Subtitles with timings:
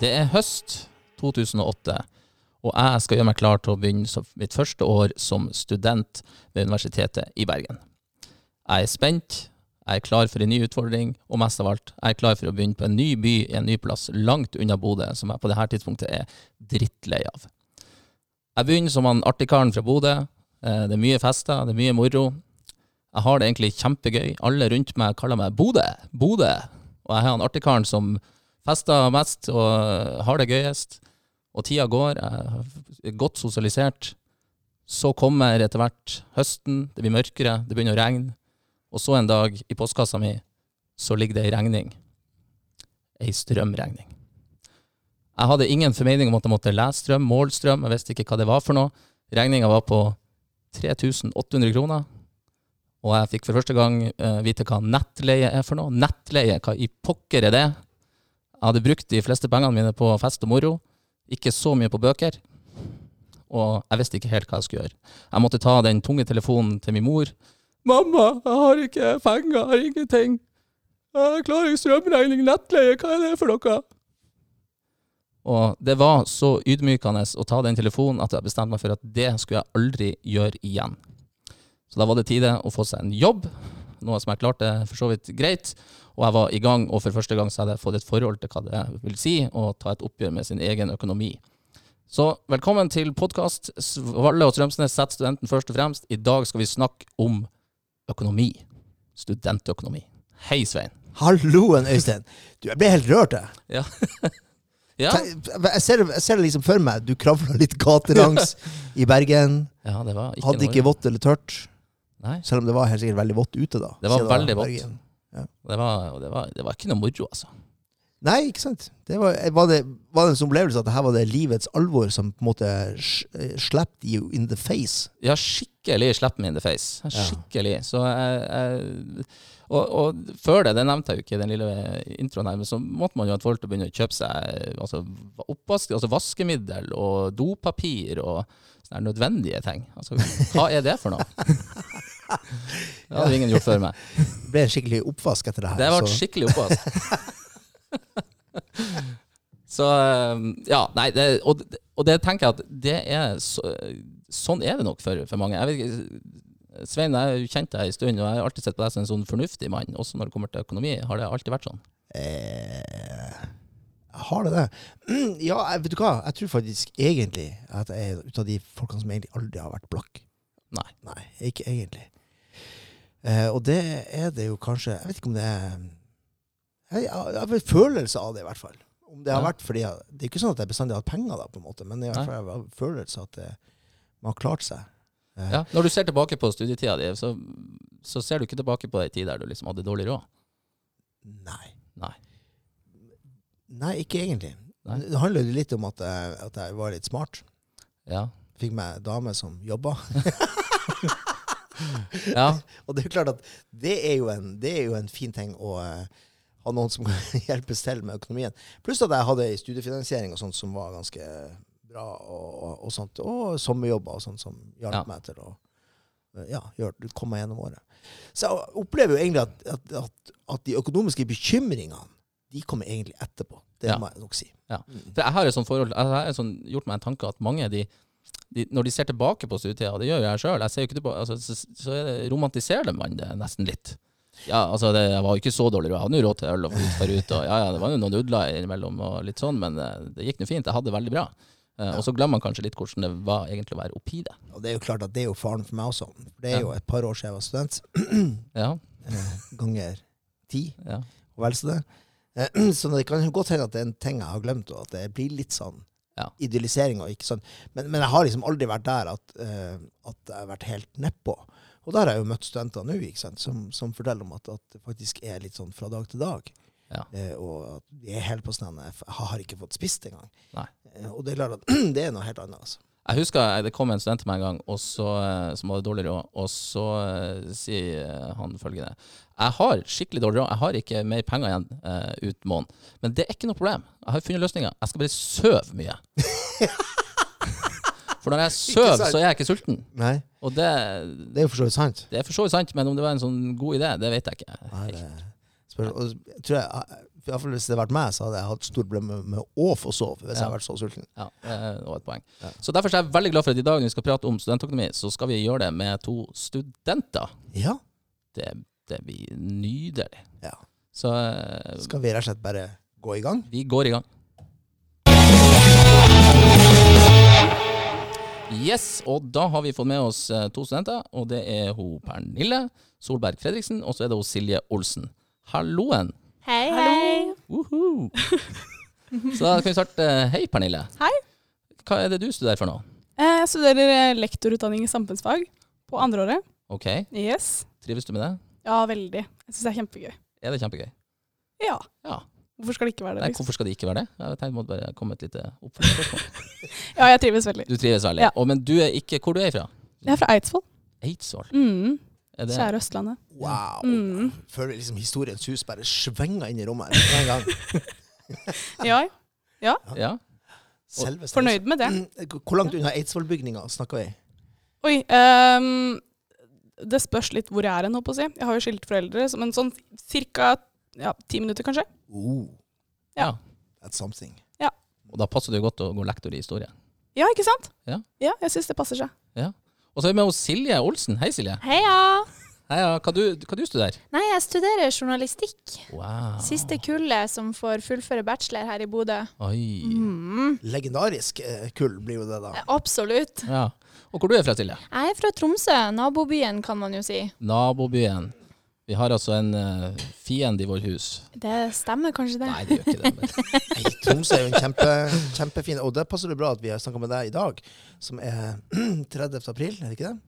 [0.00, 0.86] Det er høst
[1.20, 1.94] 2008,
[2.64, 6.22] og jeg skal gjøre meg klar til å begynne mitt første år som student
[6.56, 7.76] ved Universitetet i Bergen.
[8.64, 9.36] Jeg er spent,
[9.84, 12.48] jeg er klar for en ny utfordring, og mest av alt, jeg er klar for
[12.48, 15.42] å begynne på en ny by i en ny plass langt unna Bodø, som jeg
[15.44, 16.40] på dette tidspunktet er
[16.72, 17.44] drittlei av.
[18.56, 20.16] Jeg begynner som han artigkaren fra Bodø.
[20.64, 22.26] Eh, Det er mye fester, det er mye moro.
[23.12, 24.36] Jeg har det egentlig kjempegøy.
[24.40, 26.54] Alle rundt meg kaller meg Bodø, Bodø.
[27.04, 28.14] Og jeg har han artigkaren som
[28.66, 31.00] fester mest og har det gøyest.
[31.56, 34.12] Og tida går, jeg er godt sosialisert.
[34.90, 38.34] Så kommer etter hvert høsten, det blir mørkere, det begynner å regne.
[38.90, 40.34] Og så en dag, i postkassa mi,
[40.98, 41.92] så ligger det ei regning.
[43.22, 44.08] Ei strømregning.
[45.40, 48.26] Jeg hadde ingen formening om at jeg måtte lese strøm, måle strøm, jeg visste ikke
[48.28, 48.90] hva det var for noe.
[49.32, 50.02] Regninga var på
[50.76, 52.02] 3800 kroner.
[53.00, 55.94] Og jeg fikk for første gang eh, vite hva nettleie er for noe.
[55.94, 57.64] Nettleie, hva i pokker er det?
[58.60, 60.70] Jeg hadde brukt de fleste pengene mine på fest og moro,
[61.32, 62.34] ikke så mye på bøker.
[63.48, 64.98] Og jeg visste ikke helt hva jeg skulle gjøre.
[65.32, 67.32] Jeg måtte ta den tunge telefonen til min mor.
[67.84, 70.40] 'Mamma, jeg har ikke penger, jeg har ingenting.
[71.14, 73.80] Jeg klarer ikke strømregning, nettleie, hva er det for noe?'
[75.44, 79.00] Og det var så ydmykende å ta den telefonen at jeg bestemte meg for at
[79.00, 80.98] det skulle jeg aldri gjøre igjen.
[81.88, 83.48] Så da var det tide å få seg en jobb,
[84.04, 85.72] noe som jeg klarte for så vidt greit.
[86.18, 88.40] Og jeg var i gang, og for første gang så hadde jeg fått et forhold
[88.42, 91.32] til hva det vil si å ta et oppgjør med sin egen økonomi.
[92.10, 93.70] Så velkommen til podkast.
[94.02, 96.08] Valle og Strømsnes setter studenten først og fremst.
[96.10, 97.44] I dag skal vi snakke om
[98.10, 98.50] økonomi.
[99.14, 100.02] Studentøkonomi.
[100.48, 100.90] Hei, Svein.
[101.20, 102.24] Halloen, Øystein.
[102.58, 103.50] Du, jeg ble helt rørt, jeg.
[103.78, 103.84] Ja.
[105.04, 105.12] ja.
[105.16, 107.04] Jeg ser, jeg ser det liksom for meg.
[107.06, 108.56] Du kravla litt gatelangs
[109.00, 109.62] i Bergen.
[109.86, 111.60] ja, det var ikke Hadde ikke vått eller tørt.
[112.20, 113.94] Nei, Selv om det var helt sikkert veldig vått ute da.
[114.02, 114.90] Det var veldig vått.
[115.32, 115.50] Bergen.
[115.70, 117.50] det var, det var, det var ikke noe moro, altså.
[118.20, 118.90] Nei, ikke sant.
[119.08, 119.78] Det var, var, det,
[120.12, 122.68] var en sånn opplevelse at her var det livets alvor som på en måte
[123.00, 123.24] sh-
[123.56, 125.08] slapped you in the face?
[125.24, 127.00] Ja, skikkelig slapp me in the face.
[127.06, 127.14] Ja.
[127.30, 127.78] Skikkelig.
[127.88, 129.24] Så jeg, jeg
[129.70, 131.70] og, og før det, det nevnte jeg jo ikke i den lille
[132.20, 134.76] introen her, men så måtte man jo ha forhold til å begynne å kjøpe seg
[134.82, 135.00] altså,
[135.46, 138.42] oppvask, altså vaskemiddel og dopapir og
[138.84, 139.86] sånne nødvendige ting.
[139.94, 140.18] Altså,
[140.52, 141.24] hva er det for noe?
[142.30, 143.92] Det hadde ingen gjort før meg.
[144.16, 145.78] Det ble en skikkelig oppvask etter det her.
[145.80, 146.80] Det ble så- skikkelig oppvask.
[149.70, 151.60] Så um, ja, nei, det, og,
[151.94, 153.62] og det tenker jeg at det er så,
[154.30, 155.54] Sånn er det nok for, for mange.
[155.54, 155.90] Jeg vet ikke,
[156.90, 159.02] Svein, jeg har kjent deg en stund, og jeg har alltid sett på deg som
[159.04, 160.92] en sånn fornuftig mann, også når det kommer til økonomi.
[161.06, 161.80] Har det alltid vært sånn?
[162.18, 163.38] Eh,
[164.26, 164.66] har det det?
[165.10, 166.12] Mm, ja, vet du hva?
[166.26, 169.70] Jeg tror faktisk egentlig at jeg er ut av de folkene som egentlig aldri har
[169.74, 170.12] vært blakk.
[170.78, 170.88] Nei.
[171.10, 171.20] Nei,
[171.50, 172.06] ikke egentlig.
[173.22, 173.78] Eh, og det
[174.16, 175.74] er det jo kanskje Jeg vet ikke om det er
[176.94, 178.78] Jeg, jeg har en følelse av det, i hvert fall.
[179.10, 179.48] Om det har Ja.
[179.50, 181.60] vært fordi jeg, Det er ikke sånn at jeg bestandig har hatt penger, da, på
[181.60, 183.50] en måte, men i hvert fall jeg har en følelse av at det,
[184.22, 184.80] man har klart seg.
[185.36, 187.34] Eh, Ja, når du ser tilbake på studietida di, så,
[188.02, 190.24] så ser du ikke tilbake på ei tid der du liksom hadde dårlig råd.
[191.44, 191.74] Nei.
[192.00, 192.14] Nei.
[193.68, 194.54] Nei, ikke egentlig.
[194.88, 194.98] Nei.
[195.04, 197.42] Det handler jo litt om at jeg, at jeg var litt smart.
[198.08, 198.28] Ja.
[198.58, 199.94] Fikk meg dame som jobba.
[202.36, 202.48] ja.
[202.86, 205.32] Og det er jo klart at det er jo en, det er jo en fin
[205.32, 206.04] ting å eh,
[206.66, 208.52] ha noen som kan hjelpes til med økonomien.
[208.86, 211.24] Pluss at jeg hadde ei studiefinansiering og sånt som var ganske
[211.90, 215.04] bra, og, og, og sånt, og sommerjobber og sånt som hjalp Ja.
[215.08, 215.48] meg til å
[216.38, 216.60] eh, ja,
[217.16, 217.80] komme meg gjennom året.
[218.32, 222.06] Så jeg opplever jo egentlig at, at, at, at de økonomiske bekymringene
[222.50, 223.60] de kommer egentlig etterpå.
[223.80, 223.96] Det Ja.
[223.98, 224.46] må jeg nok si.
[224.70, 224.78] Ja.
[224.86, 225.02] Mm.
[225.14, 227.38] For jeg har jo sånn forhold, jeg har et sånt, gjort meg en tanke at
[227.42, 227.84] mange av de,
[228.50, 231.90] de, når de ser tilbake på studietida, det gjør jo jeg sjøl, altså, så, så
[231.94, 233.94] det, romantiserer man det nesten litt.
[234.46, 235.90] Ja, altså det jeg var jo ikke så dårlig.
[235.92, 238.00] Jeg hadde jo råd til øl og for ut, og ja, ja, det var jo
[238.00, 240.66] noen nudler innimellom og litt sånn, men eh, det gikk nå fint.
[240.66, 241.24] Jeg hadde det veldig bra.
[241.80, 241.94] Ja.
[241.96, 244.34] Og så glemmer man kanskje litt hvordan det var egentlig å være oppi det.
[244.52, 246.10] Og det er jo klart at det er jo faren for meg også.
[246.42, 247.80] Det er jo et par år siden jeg var student.
[248.62, 248.70] Ja,
[249.08, 250.02] eh, ganger
[250.50, 251.00] ti, ja.
[251.38, 251.78] og vel så det.
[252.36, 254.84] Eh, Så det kan godt hende at det er en ting jeg har glemt, og
[254.84, 255.80] at det blir litt sånn
[256.20, 256.28] Ja.
[257.12, 257.42] ikke sånn.
[257.74, 259.76] Men, men jeg har liksom aldri vært der at, uh,
[260.10, 261.36] at jeg har vært helt nedpå.
[261.88, 263.32] Og der har jeg jo møtt studenter nå ikke?
[263.40, 266.52] Som, som forteller om at, at det faktisk er litt sånn fra dag til dag.
[266.90, 267.06] Ja.
[267.14, 270.30] Uh, og at de er helt på sånn Jeg har ikke fått spist engang.
[270.94, 272.60] Eh, og det er klart at det er noe helt annet.
[272.60, 272.82] altså.
[273.10, 275.72] Jeg husker eh, det kom en student til meg en gang og så, eh, som
[275.72, 280.60] hadde dårlig råd, og så eh, sier han følgende Jeg har skikkelig dårlig råd, jeg
[280.62, 282.68] har ikke mer penger igjen uh, ut måneden.
[283.02, 283.82] Men det er ikke noe problem.
[284.04, 284.72] Jeg har funnet løsninger.
[284.76, 285.96] Jeg skal bare søve mye.
[288.20, 289.76] For når jeg sover, så er jeg ikke sulten.
[289.96, 290.68] Nei, Og det,
[291.32, 291.98] det er jo for så vidt sant.
[292.10, 294.10] det er for så vidt sant, men om det var en sånn god idé, det
[294.12, 294.58] vet jeg ikke.
[294.74, 295.06] Nei, det
[295.72, 296.04] spør, og
[296.44, 296.66] tror jeg,
[297.32, 299.68] hvert fall hvis det hadde vært meg, så hadde jeg hatt store problemer med å
[299.78, 301.06] få sove hvis jeg hadde vært så sulten.
[301.18, 302.24] Ja, det var et poeng.
[302.60, 304.38] Så Derfor er jeg veldig glad for at i dag når vi skal prate om
[304.42, 307.32] studentøkonomi, så skal vi gjøre det med to studenter.
[307.56, 307.76] Ja.
[308.36, 308.52] Det,
[308.90, 310.24] det blir nydelig.
[310.44, 310.54] ja.
[311.00, 312.64] Så eh, Skal vi rett og slett bare
[313.00, 313.44] gå i gang?
[313.48, 314.04] vi går i gang.
[318.50, 322.00] Yes, og da har vi fått med oss eh, to studenter, og det er hun
[322.02, 322.64] Pernille
[323.00, 325.06] Solberg Fredriksen, og så er det hun Silje Olsen.
[325.54, 326.10] Halloen!
[326.46, 327.34] Hei, hei.
[327.50, 328.08] Woohoo.
[329.36, 330.06] Så da kan vi starte.
[330.32, 330.84] Hei, Pernille.
[331.00, 331.12] Hei.
[331.86, 332.76] Hva er det du studerer for nå?
[333.20, 335.44] Eh, Jeg studerer eh, lektorutdanning i samfunnsfag
[335.90, 336.44] på andreåret.
[336.70, 337.64] Ok, Yes.
[337.84, 338.32] trives du med det?
[338.68, 339.24] Ja, veldig.
[339.24, 340.12] Jeg syns det er kjempegøy.
[340.42, 340.90] Er det kjempegøy?
[341.64, 341.78] Ja.
[342.06, 342.20] Ja.
[342.60, 343.22] Hvorfor skal det ikke være det?
[343.24, 343.40] Nei, Liksom?
[343.44, 344.06] hvorfor skal det ikke være det?
[344.20, 346.26] Jeg tenkte måtte bare komme et lite oppfølgingsspørsmål.
[347.00, 347.64] Ja, jeg trives veldig.
[347.70, 348.22] Du trives veldig.
[348.26, 348.30] Ja.
[348.36, 349.62] Og, men du er ikke Hvor du er fra?
[350.04, 350.62] Jeg er fra Eidsvoll.
[351.02, 351.46] Eidsvoll?
[351.56, 351.94] Mm.
[352.40, 353.18] Er det Kjære Østlandet.
[353.36, 353.84] Wow.
[353.84, 354.30] Mm.
[354.48, 357.86] Føler liksom historiens hus bare svinger inn i rommet her med en gang.
[358.86, 359.00] Ja,
[359.60, 359.74] Ja?
[360.90, 361.88] Selveste fornøyd med det.
[362.32, 364.06] Hvor langt unna Eidsvollbygninga snakker vi?
[364.88, 364.96] Oi.
[365.06, 366.00] um,
[366.80, 368.26] det spørs litt hvor jeg er hen, holdt på å si.
[368.26, 369.70] Jeg har jo skilt foreldre, men sånn
[370.00, 370.54] cirka
[370.98, 371.84] ja, ti minutter, kanskje.
[372.08, 372.46] Oh,
[373.18, 373.34] Ja.
[373.84, 374.32] that's something.
[374.62, 374.70] Ja.
[375.12, 376.70] Og da passer det jo godt å gå lektor i historie.
[377.18, 377.70] Ja, ikke sant?
[377.86, 378.00] Ja.
[378.22, 379.10] jeg syns det passer seg.
[379.96, 381.16] Og så er vi med hos Silje Olsen.
[381.18, 381.56] Hei, Silje.
[381.64, 381.96] Heia!
[382.70, 385.72] Heia, hva du, hva du studerer Nei, jeg studerer journalistikk.
[385.90, 386.36] Wow.
[386.44, 389.16] Siste kullet som får fullføre bachelor her i Bodø.
[389.42, 389.58] Oi.
[389.90, 390.52] Mm.
[390.70, 392.52] Legendarisk eh, kull blir jo det, da.
[392.70, 393.42] Absolutt.
[393.50, 393.64] Ja.
[394.14, 394.78] Og hvor du er fra, Silje?
[394.78, 397.24] Jeg er fra Tromsø, nabobyen kan man jo si.
[397.42, 398.30] Nabobyen.
[398.88, 399.90] Vi har altså en uh,
[400.24, 401.22] fiende i vårt hus.
[401.38, 402.48] Det stemmer kanskje det.
[402.50, 403.12] Nei, det gjør ikke det.
[403.18, 403.52] Men.
[403.76, 404.86] Nei, Tromsø er jo en kjempe,
[405.36, 407.60] kjempefin Og det passer det bra at vi har snakka med deg i dag,
[408.02, 408.56] som er
[409.14, 409.38] 30.
[409.52, 410.18] april, er det ikke det?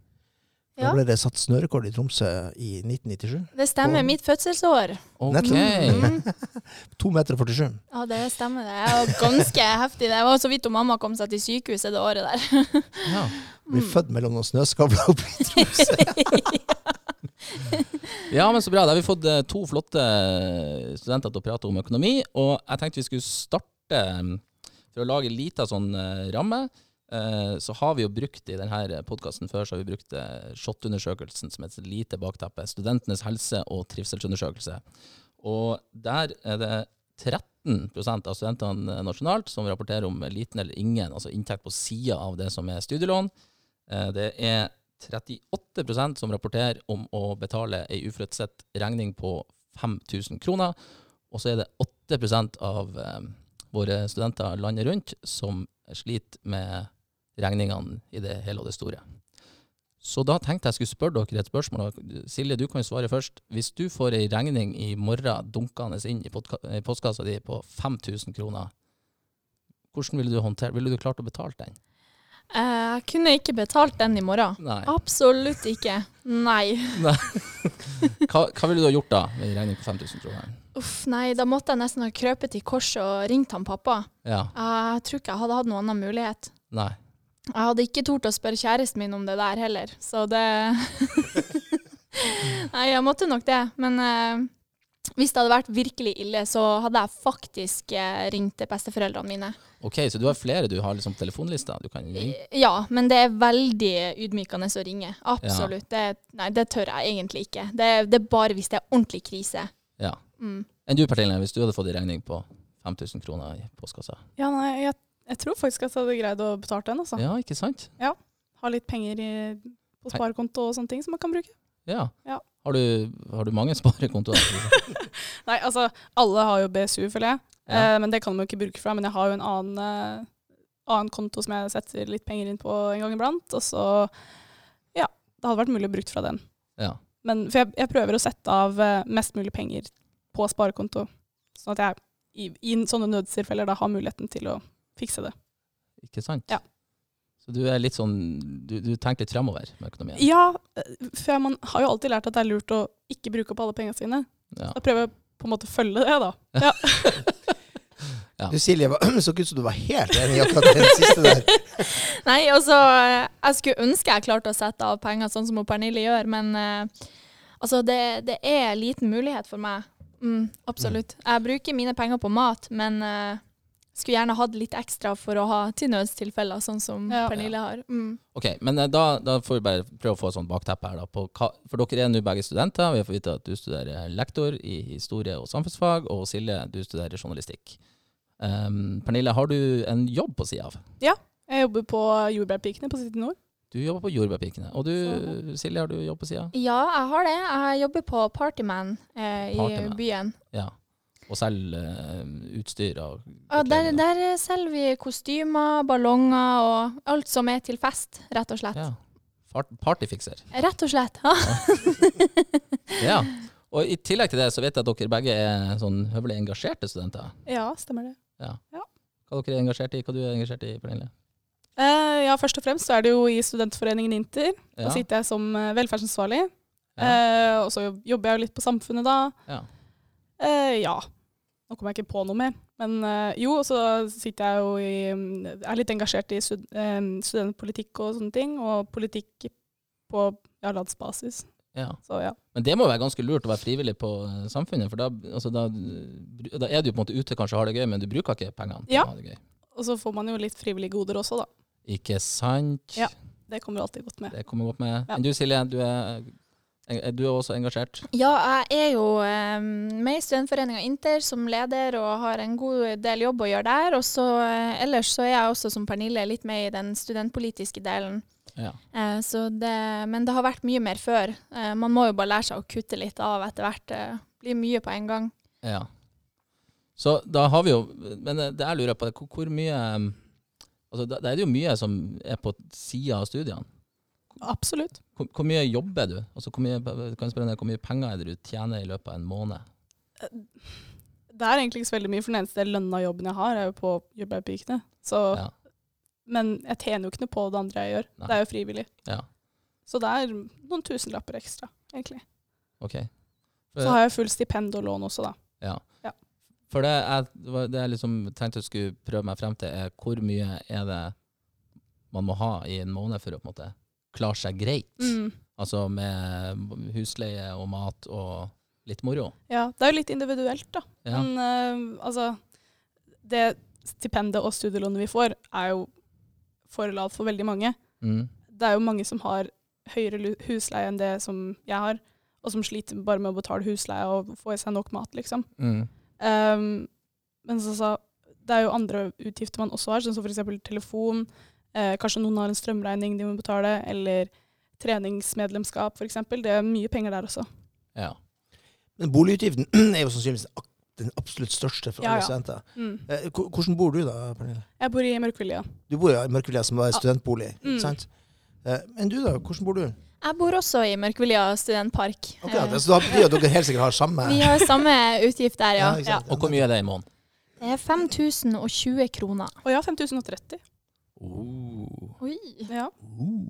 [0.72, 0.92] Da Ja.
[0.96, 2.24] ble det satt snørekord i Tromsø
[2.56, 3.42] i 1997.
[3.58, 4.00] Det stemmer.
[4.08, 4.94] Mitt fødselsår.
[5.20, 5.50] Ok.
[5.52, 6.22] Mm.
[7.02, 7.66] 2 meter og 47.
[7.92, 8.78] Ja, det stemmer det.
[8.78, 10.08] Det var ganske heftig.
[10.14, 12.80] Det var så vidt om mamma kom seg til sykehuset det året der.
[13.12, 13.26] Ja.
[13.68, 15.98] Blir født mellom noen snøskavler oppe i Tromsø.
[17.76, 17.82] ja,
[18.52, 18.84] men så bra.
[18.84, 20.02] Da har vi fått eh, to flotte
[21.00, 22.14] studenter til å prate om økonomi.
[22.38, 24.32] Og jeg tenkte vi skulle starte mm,
[24.92, 26.64] for å lage en liten sånn eh, ramme.
[27.12, 30.52] Eh, så har vi jo brukt i denne podkasten før så har vi brukt eh,
[30.56, 32.64] SHoT-undersøkelsen som et lite bakteppe.
[32.70, 34.78] Studentenes helse- og trivselsundersøkelse.
[35.48, 36.74] Og der er det
[37.22, 42.38] 13% av studentene nasjonalt som rapporterer om liten eller ingen, altså inntekt på sida av
[42.40, 43.28] det som er studielån.
[43.90, 44.70] Eh, Det er
[45.10, 49.40] 38% som rapporterer om å betale ei uforutsett regning på
[49.80, 50.74] 5000 kroner.
[51.32, 51.70] Og så er det
[52.12, 53.20] 8% av eh,
[53.72, 56.90] våre studenter landet rundt som sliter med
[57.40, 59.00] regningene i det hele og det store.
[60.02, 61.92] Så da tenkte jeg skulle spørre dere et spørsmål.
[62.26, 63.38] Silje, du kan jo svare først.
[63.54, 68.72] Hvis du får ei regning i morgen dunkende inn i postkassa di på 5000 kroner,
[69.94, 71.76] hvordan ville du håndtere Ville du klart å betale den?
[72.54, 74.56] Eh, Jeg kunne ikke betalt den i morgen.
[74.60, 74.82] Nei.
[74.92, 76.02] Absolutt ikke.
[76.24, 76.74] Nei.
[78.30, 80.48] Hva, hva ville du ha gjort da med en regning på 5000 kroner?
[80.78, 84.00] Uff, nei, da måtte jeg nesten ha krøpet i korset og ringt han pappa.
[84.26, 84.44] Ja.
[84.56, 86.50] Jeg tror ikke jeg hadde hatt noen annen mulighet.
[86.74, 86.88] Nei.
[87.46, 90.42] Jeg hadde ikke tort å spørre kjæresten min om det der heller, så det
[92.74, 93.60] Nei, jeg måtte nok det.
[93.80, 94.42] Men eh,
[95.16, 99.50] hvis det hadde vært virkelig ille, så hadde jeg faktisk eh, ringt til besteforeldrene mine.
[99.82, 102.36] Ok, så du har flere du har liksom telefonlister du kan ringe?
[102.54, 105.10] Ja, men det er veldig ydmykende å ringe.
[105.34, 105.88] Absolutt.
[105.90, 106.04] Det,
[106.38, 107.66] nei, det tør jeg egentlig ikke.
[107.74, 109.66] Det, det er bare hvis det er ordentlig krise.
[110.00, 110.14] Ja.
[110.38, 110.62] Mm.
[110.86, 112.38] Enn du, Pertille, hvis du hadde fått en regning på
[112.86, 114.16] 5000 kroner i postkassa?
[114.38, 114.94] Ja, nei, jeg,
[115.34, 117.02] jeg tror faktisk at jeg hadde greid å betale den.
[117.02, 117.18] altså.
[117.22, 117.88] Ja, ikke sant?
[118.02, 118.14] Ja.
[118.62, 119.32] Ha litt penger i,
[120.02, 121.50] på sparekonto og sånne ting som man kan bruke.
[121.90, 122.08] Ja.
[122.28, 122.38] Ja.
[122.64, 124.38] Har, du, har du mange sparekontoer?
[125.48, 127.42] Nei, altså, alle har jo BSU, føler jeg.
[127.66, 127.80] Ja.
[127.80, 128.94] Eh, men det kan man jo ikke bruke fra.
[128.94, 130.60] Men jeg har jo en annen, eh,
[130.92, 133.46] annen konto som jeg setter litt penger inn på en gang iblant.
[133.50, 133.86] Og så
[134.98, 136.38] Ja, det hadde vært mulig å bruke fra den.
[136.80, 136.94] Ja.
[137.26, 139.90] Men, for jeg, jeg prøver å sette av eh, mest mulig penger
[140.32, 141.06] på sparekonto,
[141.58, 144.56] sånn at jeg i, i sånne nødstilfeller da har muligheten til å
[144.98, 145.32] fikse det.
[146.06, 146.46] Ikke sant?
[146.50, 146.58] Ja.
[147.42, 148.12] Så du er litt sånn
[148.68, 150.20] Du, du tenker litt fremover med økonomien?
[150.22, 150.52] Ja,
[151.18, 153.74] for man har jo alltid lært at det er lurt å ikke bruke opp alle
[153.76, 154.22] pengene sine.
[154.58, 154.70] Ja.
[154.76, 156.32] Da prøver jeg på en måte å følge det, da.
[156.62, 156.72] Ja.
[158.42, 158.48] Ja.
[158.50, 161.42] Du Silje, var- så ut som du var helt enig i akkurat den siste der.
[162.28, 166.26] Nei, altså Jeg skulle ønske jeg klarte å sette av penger sånn som Pernille gjør,
[166.32, 167.06] men uh,
[167.62, 169.86] altså det, det er liten mulighet for meg.
[170.22, 171.14] Mm, absolutt.
[171.22, 173.38] Jeg bruker mine penger på mat, men eh,
[173.94, 177.26] skulle gjerne hatt litt ekstra for å ha til nødstilfeller, sånn som Ja.
[177.28, 177.82] Pernille har.
[177.88, 178.18] Mm.
[178.34, 180.96] Ok, men eh, da, da får vi bare prøve å få et sånt bakteppe her.
[181.02, 181.06] da.
[181.06, 182.92] På hva, for dere er nå begge studenter.
[182.92, 186.80] Vi har fått vite at du studerer lektor i historie og samfunnsfag, og Silje, du
[186.84, 187.76] studerer journalistikk.
[188.42, 190.80] Um, Pernille, har du en jobb på sida av?
[191.02, 193.36] Jeg jobber på Jordbærpikene på City Nord.
[193.72, 194.70] Du jobber på Jordbærpikene.
[194.76, 196.48] Og du, Silje, har du jobb på sida?
[196.56, 197.36] Ja, jeg har det.
[197.38, 199.92] Jeg jobber på Partyman eh, Partyman.
[199.92, 200.32] i byen.
[200.52, 200.66] Ja.
[201.32, 202.24] Og selger eh,
[202.60, 208.20] utstyr og Ja, der, der selger vi kostymer, ballonger og alt som er til fest,
[208.36, 208.76] rett og slett.
[208.76, 208.92] Ja.
[209.84, 210.44] Partyfikser.
[210.64, 211.22] Rett og slett.
[211.24, 211.32] Ja.
[213.02, 213.22] Ja.
[213.72, 216.90] Og i tillegg til det så vet jeg at dere begge er sånn høvelig engasjerte
[216.90, 217.30] studenter.
[217.48, 218.16] Ja, stemmer det.
[219.32, 220.02] Hva dere er engasjert i?
[220.04, 221.08] Hva du er engasjert i, Pernille?
[221.80, 224.52] Uh, ja, først og fremst så er det jo i studentforeningen Inter.
[224.76, 226.42] Da sitter jeg som eh, velferdsansvarlig.
[227.00, 227.06] Ja.
[227.08, 229.16] Eh, og så jobber jeg jo litt på Samfunnet da.
[229.48, 229.62] Ja.
[230.42, 230.98] Uh, ja.
[231.72, 232.52] Nå kommer jeg ikke på noe mer.
[232.82, 233.78] Men øh, jo, og så
[234.12, 238.58] sitter jeg jo i mm, Er litt engasjert i stud, øh, studentpolitikk og sånne ting.
[238.60, 239.46] Og politikk
[240.12, 240.26] på
[240.60, 241.46] ja, landsbasis.
[241.78, 241.88] ja.
[242.04, 242.34] Så ja.
[242.52, 245.48] Men det må være ganske lurt å være frivillig på eh, samfunnet, for da, altså,
[245.48, 245.62] da,
[246.60, 248.52] da er du på en måte ute, kanskje har det gøy, men du bruker ikke
[248.60, 249.06] pengene til Ja.
[249.06, 249.38] å ha det gøy.
[249.72, 251.48] Og så får man jo litt frivillige goder også, da.
[251.96, 252.98] Ikke sant?
[253.00, 253.08] Ja.
[253.48, 254.36] Det kommer alltid godt med.
[254.36, 254.92] Det kommer godt med.
[255.08, 255.16] Ja.
[255.16, 256.20] Men du Silje, du er
[256.90, 258.02] du er også engasjert?
[258.16, 258.32] Ja,
[258.66, 259.66] jeg er jo um,
[260.02, 263.96] med i studentforeninga Inter som leder og har en god del jobb å gjøre der.
[263.98, 267.82] Og så eh, ellers så er jeg også som Pernille litt med i den studentpolitiske
[267.84, 268.20] delen.
[268.58, 268.74] Ja.
[268.92, 269.72] Uh, så det,
[270.10, 271.32] men det har vært mye mer før.
[271.54, 273.86] Uh, man må jo bare lære seg å kutte litt av etter hvert.
[273.88, 274.02] Det
[274.42, 275.34] blir mye på en gang.
[275.64, 275.86] ja.
[277.02, 277.78] Så da har vi jo
[278.20, 280.10] Men det jeg lurer på, hvor, hvor mye um,
[280.92, 283.64] Altså, da, da er det jo mye som er på sida av studiene.
[284.44, 285.00] Absolutt.
[285.22, 286.16] Hvor, hvor mye jobber du?
[286.34, 289.26] Altså, hvor, mye, deg, hvor mye penger er det du tjener i løpet av en
[289.28, 289.72] måned?
[291.32, 293.68] Det er egentlig ikke så veldig mye, for den eneste lønna jobben jeg har, er
[293.70, 294.82] jo på Jordbærpikene.
[295.02, 295.48] Så Ja.
[296.32, 298.06] Men jeg tjener jo ikke noe på det andre jeg gjør.
[298.18, 298.26] Nei.
[298.28, 298.84] Det er jo frivillig.
[299.10, 299.16] Ja.
[299.90, 302.20] Så det er noen tusenlapper ekstra, egentlig.
[302.80, 302.94] OK.
[303.74, 305.32] Så har jeg full stipend og lån også, da.
[305.66, 305.74] Ja.
[306.06, 306.12] Ja.
[306.72, 307.26] For det jeg,
[307.74, 311.02] det jeg liksom tenkte jeg skulle prøve meg frem til, er hvor mye er det
[312.14, 313.68] man må ha i en måned for å på en måte
[314.16, 314.90] klare seg greit?
[315.02, 315.30] Mm.
[315.62, 318.50] Altså med husleie og mat og
[318.88, 319.28] litt moro.
[319.52, 320.82] Ja, det er jo litt individuelt, da.
[321.06, 321.20] Ja.
[321.20, 322.32] Men uh, altså
[323.22, 323.52] Det
[323.86, 325.86] stipendet og studielånet vi får, er jo
[326.70, 327.72] for lavt for veldig mange.
[328.02, 328.28] Mm.
[328.46, 329.50] Det er jo mange som har
[329.92, 331.98] høyere husleie enn det som jeg har,
[332.42, 335.44] og som sliter bare med å betale husleie og få i seg nok mat, liksom.
[335.58, 335.82] Mm.
[336.22, 336.66] Um,
[337.48, 337.90] men så, så,
[338.46, 340.42] det er jo andre utgifter man også har, sånn som f.eks.
[340.66, 341.26] telefon.
[341.74, 344.28] Eh, kanskje noen har en strømregning de må betale, eller
[344.82, 346.18] treningsmedlemskap f.eks.
[346.28, 347.44] Det er mye penger der også.
[347.96, 348.12] Ja.
[349.00, 350.46] Men boligutgiften er jo sannsynligvis
[351.00, 352.26] den absolutt største for Ja, alle ja.
[352.28, 352.60] studenter.
[352.76, 352.94] Mm.
[353.08, 354.62] Eh, Hvordan bor du da, Pernille?
[354.82, 355.62] Jeg bor i Mørkvilja.
[355.90, 357.54] Du bor i Mørkvilja, som var studentbolig.
[357.62, 357.76] Mm.
[357.76, 358.06] ikke sant?
[358.66, 359.86] Eh, Men du da, hvordan bor du?
[360.22, 362.28] Jeg bor også i Mørkvilja studentpark.
[362.44, 364.92] Akkurat, ja, så da betyr at dere helt sikkert har samme vi har samme
[365.26, 365.88] utgift der, ja.
[365.98, 366.18] Ja, ja.
[366.30, 367.08] Og hvor mye er det i måneden?
[367.62, 369.50] Det er 5020 kroner.
[369.64, 370.60] Og ja, 5030.
[371.22, 372.16] Oh.
[372.26, 372.36] Oi.
[372.68, 372.88] Ja.
[372.88, 373.46] Oh.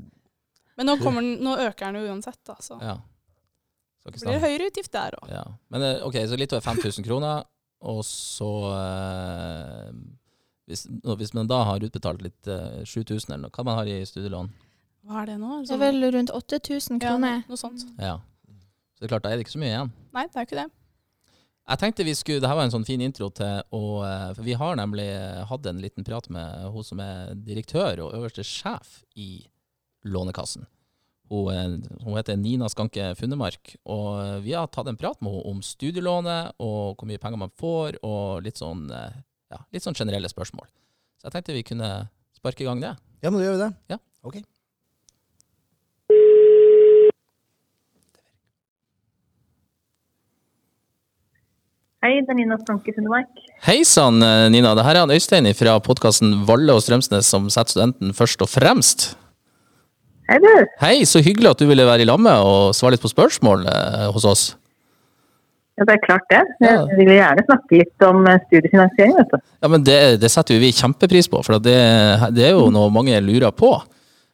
[0.76, 2.98] Men nå, den, nå øker den jo uansett, da, så Ja.
[4.02, 4.40] Det blir stemme.
[4.42, 5.28] høyere utgift der òg.
[5.30, 5.44] Ja.
[5.70, 7.44] Men eh, ok, så litt over 5000 kroner,
[7.86, 9.92] og så eh,
[10.66, 10.88] hvis,
[11.20, 14.50] hvis man da har utbetalt litt eh, 7000 eller noe, hva man har i studielån?
[15.06, 15.60] Hva er det nå?
[15.66, 17.44] Det er vel rundt 8000 ja, kroner.
[17.46, 17.86] noe sånt.
[17.98, 18.18] Ja.
[18.94, 19.94] Så det er klart, da er det ikke så mye igjen.
[20.18, 20.68] Nei, det er ikke det.
[21.62, 24.56] Jeg tenkte vi skulle, Dette var en sånn fin intro til å, eh, for vi
[24.58, 29.02] har nemlig eh, hatt en liten prat med hun som er direktør og øverste sjef
[29.14, 29.46] i
[30.02, 30.66] Lånekassen.
[31.30, 35.52] Hun, eh, hun heter Nina Skanke Funnemark, og vi har tatt en prat med henne
[35.54, 40.30] om studielånet og hvor mye penger man får, og litt sånn, ja, litt sånn generelle
[40.32, 40.66] spørsmål.
[41.22, 41.92] Så jeg tenkte vi kunne
[42.34, 42.96] sparke i gang det.
[43.22, 43.72] Ja, men da gjør vi det.
[43.94, 44.02] Ja.
[44.26, 44.42] Ok.
[52.02, 53.28] Hei, det er Nina Stanke Sundemark.
[53.62, 54.72] Hei sann, eh, Nina.
[54.74, 58.50] Det her er han Øystein fra podkasten Valle og Strømsnes som setter studenten først og
[58.50, 59.12] fremst.
[60.28, 60.50] Hei, du.
[60.80, 63.66] Hei, så hyggelig at du ville være i lag med og svare litt på spørsmål
[63.70, 64.42] eh, hos oss.
[65.78, 66.42] Ja, det er klart det.
[66.60, 66.82] Jeg Ja.
[66.98, 69.38] vil gjerne snakke litt om eh, studiefinansiering, vet du.
[69.62, 71.78] Ja, men det, det setter vi kjempepris på, for det,
[72.34, 73.70] det er jo noe mange lurer på,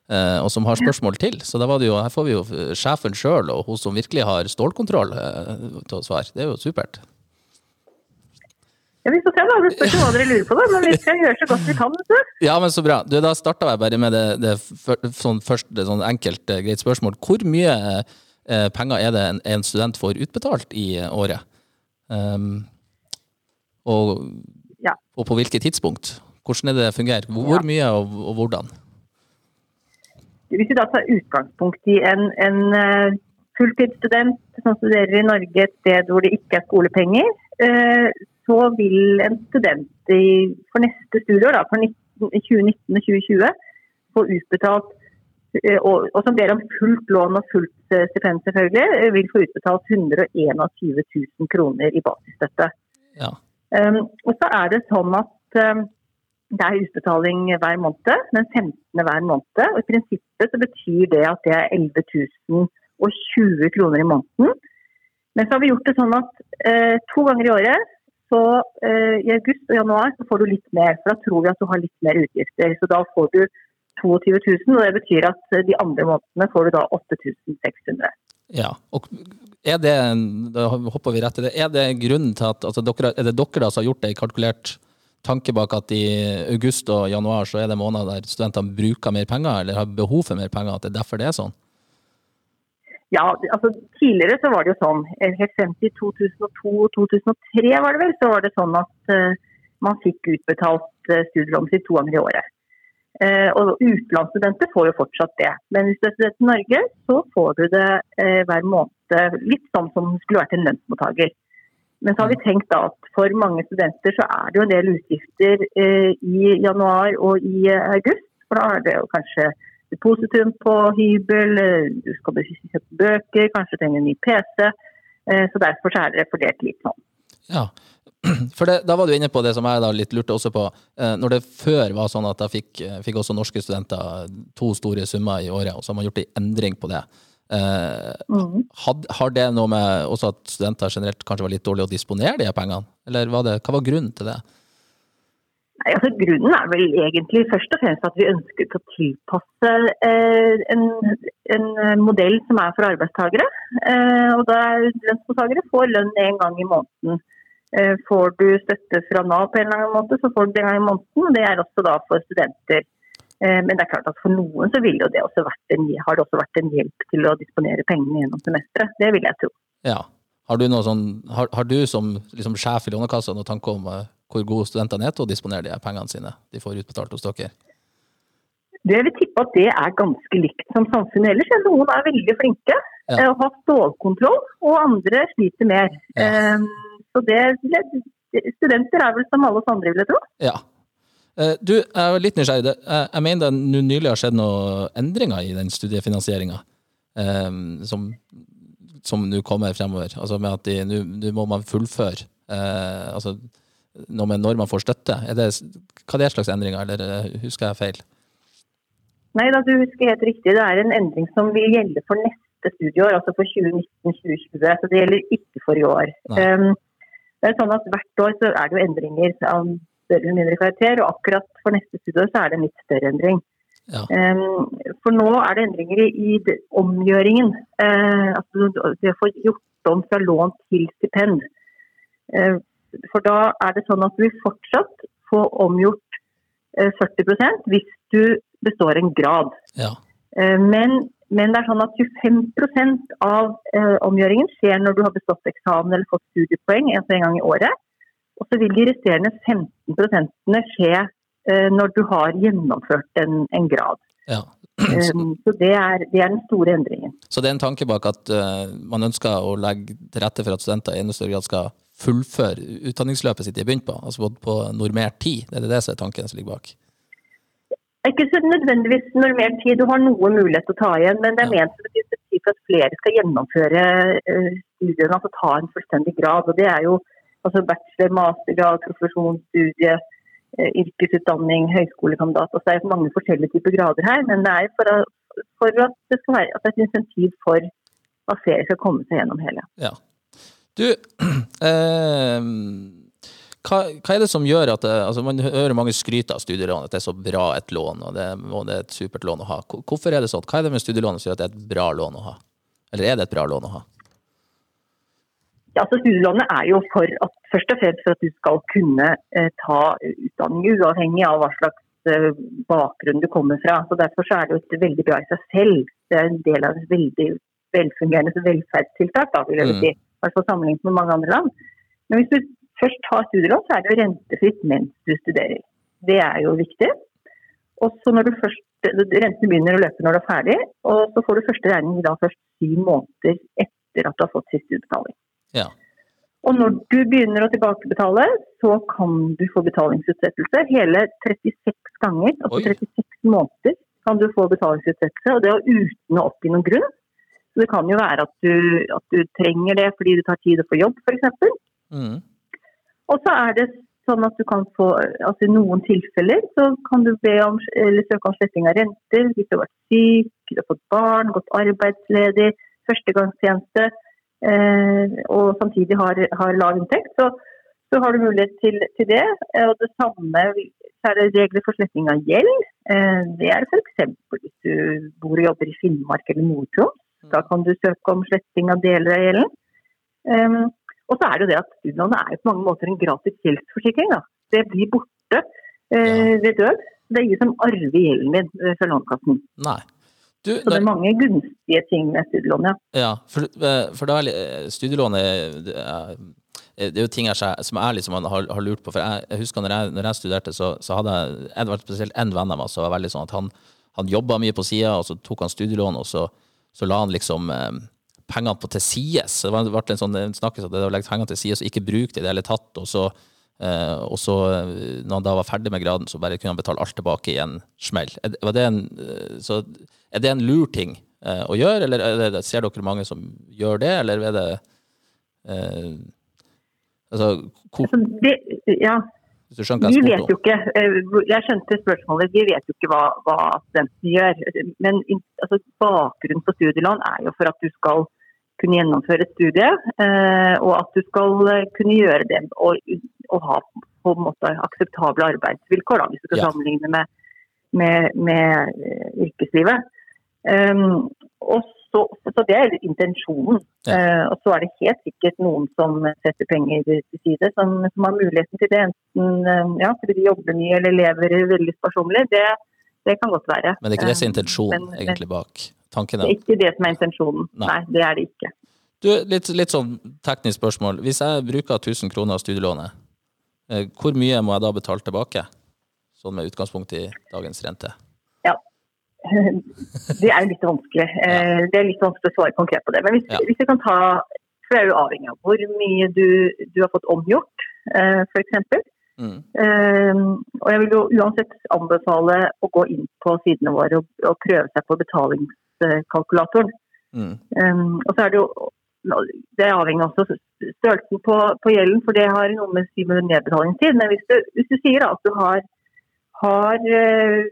[0.08, 1.36] eh, og som har spørsmål til.
[1.44, 3.94] Så da var det jo, her får vi jo eh, sjefen sjøl, og hun som
[3.94, 6.32] virkelig har stålkontroll, eh, til å svare.
[6.32, 7.00] Det er jo supert.
[9.08, 9.58] Ja, Vi får se, da.
[9.64, 10.64] Det spørs hva dere lurer på, da.
[10.74, 11.94] Men vi skal gjøre så godt vi kan.
[11.96, 12.32] vet du.
[12.44, 13.00] Ja, men så bra.
[13.08, 14.56] Du, da starta jeg bare med det, det
[15.16, 17.16] sånn første sånn enkelt, eh, greit spørsmål.
[17.24, 21.46] Hvor mye eh, penger er det en, en student får utbetalt i eh, året?
[22.12, 22.66] Um,
[23.88, 24.12] og
[24.84, 24.94] ja.
[25.16, 26.18] Og på hvilket tidspunkt?
[26.44, 27.32] Hvordan er det det fungerer?
[27.32, 28.68] Hvor mye og, og hvordan?
[30.52, 33.16] Hvis vi da tar utgangspunkt i en, en eh,
[33.58, 37.30] fulltidsstudent som studerer i Norge et sted hvor det ikke er skolepenger,
[37.66, 38.08] eh,
[38.48, 40.22] så vil en student i,
[40.70, 41.82] for neste studieår, da, for
[42.22, 43.50] 2019 og 2020,
[44.16, 44.88] få utbetalt
[45.62, 49.92] eh, og, som ber om fullt lån og fullt eh, stipend, selvfølgelig, vil få utbetalt
[49.98, 52.72] 121 000 kroner i basisstøtte.
[53.20, 53.34] Ja.
[53.78, 55.80] Um, og så er det sånn at um,
[56.56, 58.72] det er utbetaling hver måned, men 15.
[59.08, 59.64] hver måned.
[59.74, 62.06] Og I prinsippet så betyr det at det er 11
[63.04, 64.58] 020 kroner i måneden.
[65.38, 66.30] Men så har vi gjort det sånn at
[66.66, 67.94] eh, to ganger i året,
[68.28, 68.42] så
[68.84, 70.98] eh, i august og januar, så får du litt mer.
[71.00, 72.74] For da tror vi at du har litt mer utgifter.
[72.80, 73.42] Så da får du
[74.02, 78.10] 22 000, og det betyr at eh, de andre månedene får du da 8600.
[78.58, 79.08] Ja, og
[79.68, 79.94] er det,
[80.54, 83.36] da hopper vi rett til det, er det grunnen til at altså dere, er det
[83.36, 84.76] dere da som har gjort det, kalkulert
[85.26, 86.04] tanke bak at i
[86.54, 90.28] august og januar så er det måneder der studentene bruker mer penger, eller har behov
[90.30, 91.54] for mer penger, at det er derfor det er sånn?
[93.10, 93.24] Ja,
[93.54, 98.14] altså tidligere så var det jo sånn, eh, helt frem til 2002-2003 var det vel,
[98.20, 99.32] så var det sånn at uh,
[99.84, 102.50] man fikk utbetalt uh, studielånet sitt to ganger i året.
[103.18, 105.54] Uh, og utenlandsstudenter får jo fortsatt det.
[105.72, 107.88] Men hvis du er student i Norge, så får du det
[108.50, 111.32] hver måned, litt sånn som du skulle vært en lønnsmottaker.
[112.04, 114.74] Men så har vi tenkt da at for mange studenter så er det jo en
[114.74, 118.28] del utgifter i januar og i august.
[118.46, 119.48] For da er det jo kanskje
[119.94, 121.60] depositum på hybel,
[122.04, 124.70] du skal kjøpe bøker, kanskje trenger en ny PC.
[125.28, 126.98] Eh, så derfor så er det fordelt litt sånn.
[127.52, 127.68] Ja,
[128.58, 130.66] for det, da var du inne på det som jeg da litt lurte også på.
[130.98, 134.28] Eh, når det før var sånn at da fikk, fikk også norske studenter
[134.58, 137.02] to store summer i året, og så har man gjort en endring på det.
[137.48, 138.64] Eh, mm.
[138.84, 142.36] had, har det noe med også at studenter generelt kanskje var litt dårlige å disponere
[142.40, 142.84] de pengene?
[143.08, 144.36] Eller var det, hva var grunnen til det?
[145.78, 149.72] Nei, altså Grunnen er vel egentlig først og fremst at vi ønsket å tilpasse
[150.08, 150.82] eh, en,
[151.54, 151.66] en,
[152.02, 153.46] modell som er for arbeidstakere.
[153.92, 157.22] Eh, og der Lønnsmottakere får lønn en gang i måneden.
[157.78, 160.64] Eh, får du støtte fra Nav på en eller annen måte, så får du det
[160.64, 161.38] en gang i måneden.
[161.38, 162.82] Det er også da for studenter.
[163.38, 166.62] Eh, men det er klart at for noen så det en, har det også vært
[166.62, 168.98] en hjelp til å disponere pengene gjennom semesteret.
[168.98, 169.54] Det vil jeg tro.
[169.86, 170.02] Ja.
[170.48, 174.06] Har du, sånn, har, har du som liksom, sjef i Lånekassa noen tanke om eh,
[174.28, 177.50] hvor gode studentene er til å disponere de pengene sine de får utbetalt hos dere?
[178.88, 181.50] Det vil tippe at det er ganske likt som samfunnet ellers.
[181.64, 182.76] Noen er veldig flinke
[183.08, 183.16] ja.
[183.16, 184.38] Eh, og har stålkontroll,
[184.68, 185.92] og andre sliter mer.
[186.16, 186.56] Ja.
[186.56, 186.66] Um,
[187.16, 187.40] så det,
[188.58, 190.20] studenter er vel som alle oss andre, vil jeg tro.
[190.44, 190.54] Ja.
[191.38, 192.74] Uh, du, jeg er litt nysgjerrig.
[192.84, 196.60] Jeg mener det nylig har skjedd noen endringer i den studiefinansieringa
[197.18, 198.10] um, som,
[199.06, 200.16] som nå kommer fremover.
[200.20, 202.28] Altså med at nå må man fullføre.
[202.48, 203.36] Altså
[204.08, 205.18] noe med når man får støtte.
[205.28, 205.50] Er det,
[206.04, 208.00] hva er det slags endringer, eller eh, husker jeg feil?
[209.38, 210.54] Nei, da, du husker helt riktig.
[210.56, 214.64] Det er en endring som vil gjelde for neste studieår, altså for 2019-2020.
[214.80, 216.14] Så det gjelder ikke for i år.
[216.32, 216.72] Um,
[217.38, 219.68] det er sånn at Hvert år så er det jo endringer av
[220.08, 223.12] større eller mindre karakter, og akkurat for neste studieår så er det en litt større
[223.12, 223.38] endring.
[223.88, 224.02] Ja.
[224.12, 224.66] Um,
[225.04, 227.52] for nå er det endringer i, i omgjøringen.
[227.80, 231.44] Uh, altså det å få gjort om fra lån til stipend.
[232.34, 232.58] Uh,
[233.12, 236.02] for da er det sånn at du vil fortsatt få omgjort
[236.78, 239.52] 40 eh, hvis du består en grad.
[239.74, 239.96] Ja.
[240.36, 245.14] Eh, men, men, det er sånn at 25 av eh, omgjøringen skjer når du har
[245.14, 247.84] bestått eksamen eller fått studiepoeng altså en gang i året.
[248.38, 251.06] Og så vil de resterende 15 skje
[251.48, 253.96] når du har gjennomført en, en grad.
[254.28, 254.42] Ja.
[254.76, 257.14] Så det er, det er, den store endringen.
[257.32, 258.30] Så det er en tanke bak at
[258.92, 262.82] man ønsker å legge til rette for at studenter i enda større grad skal fullføre
[262.90, 265.48] utdanningsløpet sitt de har begynt på, altså på, på normert tid?
[265.50, 266.74] Det er det som er tanken som ligger bak?
[268.08, 271.18] Ikke så nødvendigvis normert tid, du har noe mulighet til å ta igjen.
[271.24, 271.54] Men det er ja.
[271.56, 273.84] ment som et initiativ for at flere skal gjennomføre
[274.32, 276.48] uh, studiene, altså ta en fullstendig grad.
[276.48, 276.94] Og det er jo
[277.46, 282.54] altså bachelor, mastergrad, profesjonsstudie, uh, yrkesutdanning, høyskolekandidat.
[282.54, 285.98] Altså det er mange forskjellige typer grader her, men det er for, å, for at
[286.14, 287.70] det skal være at det er et insentiv for
[288.32, 289.66] at flere skal komme seg gjennom hele.
[289.82, 289.96] Ja.
[290.78, 290.86] Du,
[291.68, 292.48] eh,
[293.68, 296.86] hva, hva, er det som gjør at det, altså Man hører mange skryte av studielån,
[296.86, 299.44] at det er så bra et lån, og det, og det, er et supert lån
[299.44, 299.60] å ha.
[299.82, 300.46] Hvorfor er det sånn?
[300.46, 302.34] Hva er det med studielånet som gjør at det er et bra lån å ha?
[302.94, 303.84] Eller er det et bra lån å ha?
[305.74, 309.10] Ja, altså Studielånet er jo for at, først og fremst for at du skal kunne
[309.36, 312.30] eh, ta utdanning uavhengig av hva slags eh,
[312.70, 313.82] bakgrunn du kommer fra.
[313.90, 315.92] Så Derfor så er det jo et veldig bra i seg selv.
[316.10, 317.28] Det er en del av et veldig
[317.76, 319.30] velfungerende velferdstiltak.
[319.36, 320.02] da, vil jeg mm.
[320.24, 321.66] Hvert fall sammenlignet med mange andre land.
[322.08, 322.38] Men hvis du
[322.80, 325.60] først tar studielån, så er det jo rentefritt mens du studerer.
[326.08, 326.90] Det er jo viktig.
[327.84, 331.22] Og så når du først, Rentene begynner å løpe når du er ferdig, og så
[331.26, 335.16] får du første regning da først syv måneder etter at du har fått siste utbetaling.
[335.58, 335.66] Ja.
[336.46, 338.26] Og når du begynner å tilbakebetale,
[338.62, 340.62] så kan du få betalingsutsettelse.
[340.70, 342.68] Hele 36 ganger, altså Oi.
[342.68, 343.74] 36 måneder,
[344.06, 345.34] kan du få betalingsutsettelse.
[345.34, 346.86] Og det er uten å oppgi noen grunn.
[347.58, 348.54] Så det kan jo være at du,
[348.94, 351.24] at du trenger det fordi det tar tid å få jobb, f.eks.
[351.90, 352.18] Mm.
[353.10, 353.64] Og så er det
[354.06, 354.86] sånn at du kan få
[355.26, 359.32] altså I noen tilfeller så kan du be om, eller søke om sletting av renter
[359.32, 362.52] hvis du har vært syk, du har fått barn, gått arbeidsledig,
[362.86, 367.10] førstegangstjeneste eh, og samtidig har, har lav inntekt.
[367.18, 367.26] Så,
[367.90, 369.26] så har du mulighet til, til det.
[369.66, 372.64] Og det samme så er det regler for sletting av gjeld.
[372.94, 374.08] Eh, Det er f.eks.
[374.38, 377.02] hvis du bor og jobber i Finnmark eller Nord-Troms.
[377.32, 379.50] Da kan du søke om sletting av deler av gjelden.
[380.28, 380.60] Um,
[381.08, 384.12] og så er det jo det at studielånet er på mange måter en gratis gjeldsforsikring.
[384.12, 384.20] Da.
[384.54, 386.82] Det blir borte uh, ved død.
[387.08, 389.38] Det er ingen som arver gjelden din eh, fra Lånekassen.
[389.64, 389.78] Nei.
[390.44, 392.74] Du, Så det er mange gunstige ting med studielån, ja.
[393.00, 396.12] Ja, for, eh, for da er studielånet det er,
[396.78, 398.92] det er jo ting jeg, som jeg liksom har, har lurt på.
[398.94, 401.82] For jeg, jeg husker når jeg, når jeg studerte, så, så hadde jeg det var
[401.82, 403.48] spesielt en venn av meg som var veldig sånn at han,
[403.98, 406.28] han jobba mye på sida, og så tok han studielån, og så,
[406.78, 407.80] så la han liksom eh,
[408.30, 409.40] pengene på til sides.
[409.42, 412.12] Det ble en sånn snakkes at det å legge pengene til sides og ikke bruke
[412.14, 412.68] det i det hele tatt.
[412.78, 413.06] Og så,
[413.64, 416.60] eh, og så, eh, når han da var ferdig med graden, så bare kunne han
[416.60, 418.12] betale alt tilbake i en smell.
[418.22, 419.62] Er, det- en, eh, så,
[420.12, 423.24] er det en lur ting eh, å gjøre, eller er det, ser dere mange som
[423.50, 424.46] gjør det, eller er det
[425.48, 425.90] eh,
[427.08, 427.28] Altså,
[427.72, 428.34] hvor, altså det,
[428.82, 428.98] ja.
[429.48, 430.68] Hvis du skjønner hva Vi jeg vet spurte om?
[430.76, 433.36] eh, jeg skjønte spørsmålet, vi vet jo ikke hva, hva
[433.68, 434.42] studentene gjør.
[434.84, 435.00] Men
[435.44, 438.04] altså, bakgrunnen for studielån er jo for at du skal
[438.60, 439.68] kunne gjennomføre et studie,
[440.04, 442.76] eh, og at du skal eh, kunne gjøre det og,
[443.30, 443.60] og ha
[444.04, 446.48] på en måte akseptable arbeidsvilkår, da, hvis du skal Ja.
[446.50, 447.06] sammenligne med,
[447.72, 448.44] med, med
[449.26, 449.86] yrkeslivet.
[450.48, 451.10] Um,
[451.42, 451.64] og
[451.98, 453.58] så, så det er intensjonen.
[453.88, 453.96] Ja.
[453.98, 458.06] Eh, og så er det helt sikkert noen som setter penger til side, som, som
[458.06, 458.82] har muligheten til det.
[458.86, 462.22] Enten eh, ja, fordi de jobber mye eller lever veldig sparsommelig.
[462.30, 462.44] Det,
[463.10, 463.74] det kan godt være.
[463.82, 466.22] Men det er ikke det som er Eh, intensjonen men- egentlig bak tanken?
[466.22, 467.50] Det er ikke det som er intensjonen.
[467.58, 467.68] Nei.
[467.74, 468.54] Nei, det er det ikke.
[469.02, 469.92] Du, litt, litt sånn
[470.26, 470.98] teknisk spørsmål.
[471.04, 472.96] Hvis jeg bruker 1000 kroner av studielånet,
[473.70, 475.44] eh, hvor mye må jeg da betale tilbake?
[476.18, 477.92] Sånn med utgangspunkt i dagens rente.
[480.22, 481.08] Det er litt vanskelig.
[481.26, 483.02] Eh, Det er litt vanskelig å svare konkret på det.
[483.04, 483.40] Men hvis, Ja.
[483.46, 484.22] hvis jeg kan ta
[484.68, 487.62] For det er jo avhengig av hvor mye du, du har fått omgjort,
[487.96, 488.82] eh, f.eks.
[489.18, 489.38] Mm.
[489.64, 494.36] Um, og jeg vil jo uansett anbefale å gå inn på sidene våre og, og
[494.44, 496.70] prøve seg på betalingskalkulatoren.
[497.16, 497.32] Mm.
[497.62, 498.68] Um, og så er det jo
[499.56, 503.96] det er avhengig av størrelsen på, på gjelden, for det har noe med med nedbetalingstid.
[503.96, 505.62] Men hvis du, hvis du sier at du har,
[506.42, 507.46] har eh,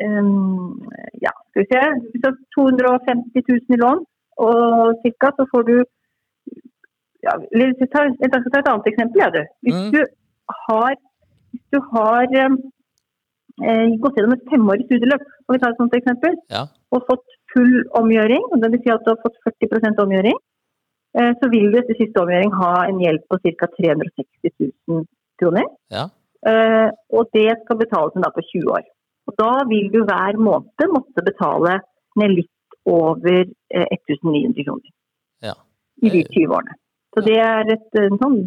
[0.00, 4.00] ja, skal vi se, hvis du har 250 000 i lån,
[4.46, 5.76] og cirka, så får du
[7.24, 9.20] ja, jeg skal ta et annet eksempel.
[9.22, 9.42] Ja, du.
[9.64, 9.90] Hvis Mm.
[9.94, 10.00] du
[10.66, 10.94] har,
[11.52, 12.56] hvis du har um,
[13.64, 16.62] eh, gått gjennom et femårig studieløp, og vi tar et sånt eksempel, Ja.
[16.92, 20.36] og fått full omgjøring, og det vil si at du har fått 40 omgjøring,
[21.18, 23.66] eh, så vil du etter siste omgjøring ha en gjeld på ca.
[23.78, 24.50] 360
[24.88, 25.06] 000
[25.40, 25.64] kroner.
[25.90, 26.04] Ja.
[26.46, 28.84] Eh, og det skal betales inn da på 20 år.
[29.28, 31.78] Og da vil du hver måned måtte betale
[32.20, 32.50] ned litt
[32.84, 34.90] over eh, 1900 kroner
[35.42, 35.54] Ja.
[36.02, 36.76] i de 20 årene.
[37.14, 38.38] Så det er et en sånn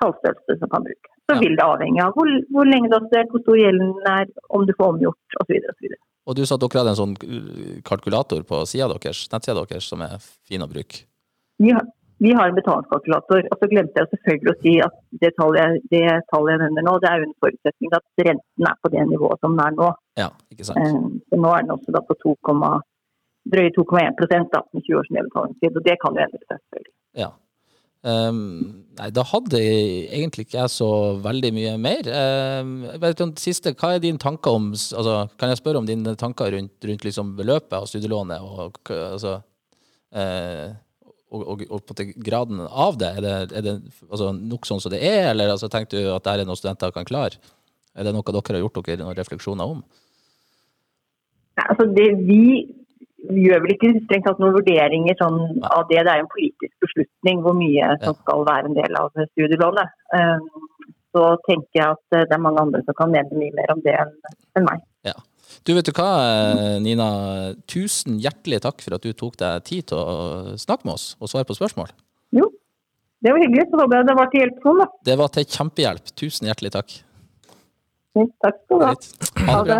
[0.00, 1.10] tallstørrelse som kan brukes.
[1.24, 1.40] Så Ja.
[1.40, 4.66] vil det avhenge av hvor, hvor lenge du har studert, hvor stor gjelden er, om
[4.66, 5.56] du får omgjort osv.
[5.72, 5.94] osv.
[6.26, 9.84] Og du sa at dere hadde en sånn uh, kalkulator på sida deres, nettsida deres
[9.88, 10.16] som er
[10.48, 11.04] fin å bruke.
[11.58, 11.80] Ja,
[12.22, 16.02] vi har en betalingskalkulator, og så glemte jeg selvfølgelig å si at det tallet, det
[16.30, 19.56] tallet jeg nevner nå, det er under forutsetning at renten er på det nivået som
[19.56, 19.92] den er nå.
[20.20, 20.78] Ja, ikke sant?
[20.80, 20.98] Eh,
[21.30, 22.34] Så nå er den også på 2,
[23.54, 26.94] drøye 2,1 da, med 20 års nedbetalingstid, og det kan jo endre seg selvfølgelig.
[27.24, 27.32] Ja.
[28.04, 30.88] Um, nei, da hadde egentlig ikke jeg så
[31.24, 32.08] veldig mye mer.
[32.60, 36.12] Um, vet det siste, hva er dine tanker om altså, Kan jeg spørre om dine
[36.20, 38.44] tanker rundt, rundt liksom beløpet av studielånet?
[38.44, 39.38] Og, altså,
[40.12, 40.76] eh,
[41.34, 43.10] og, og, og på en graden av det?
[43.18, 43.74] Er det, er det
[44.08, 46.94] altså, nok sånn som det er, eller altså, tenker du at det er noe studenter
[46.94, 47.42] kan klare?
[47.94, 49.82] Er det noe dere har gjort dere noen refleksjoner om?
[51.54, 52.64] Nei, altså det, vi
[53.32, 55.38] gjør vel ikke strengt tatt noen vurderinger sånn,
[55.70, 56.02] av det.
[56.02, 59.94] Det er en politisk beslutning hvor mye som skal være en del av studielånet.
[60.14, 60.48] Um,
[61.14, 63.82] så tenker jeg at eh, det er mange andre som kan mene mye mer om
[63.84, 64.82] det enn meg.
[65.64, 66.08] Du, vet du hva,
[66.84, 67.08] Nina?
[67.70, 71.30] Tusen hjertelig takk for at du tok deg tid til å snakke med oss og
[71.32, 71.92] svare på spørsmål.
[72.36, 72.50] Jo,
[73.24, 73.64] Det var hyggelig.
[73.70, 75.02] Så håper jeg det var til hjelp for noen, da.
[75.08, 76.10] Det var til kjempehjelp.
[76.20, 76.96] Tusen hjertelig takk.
[78.44, 78.94] Takk skal du ha.
[79.48, 79.78] Ha det bra.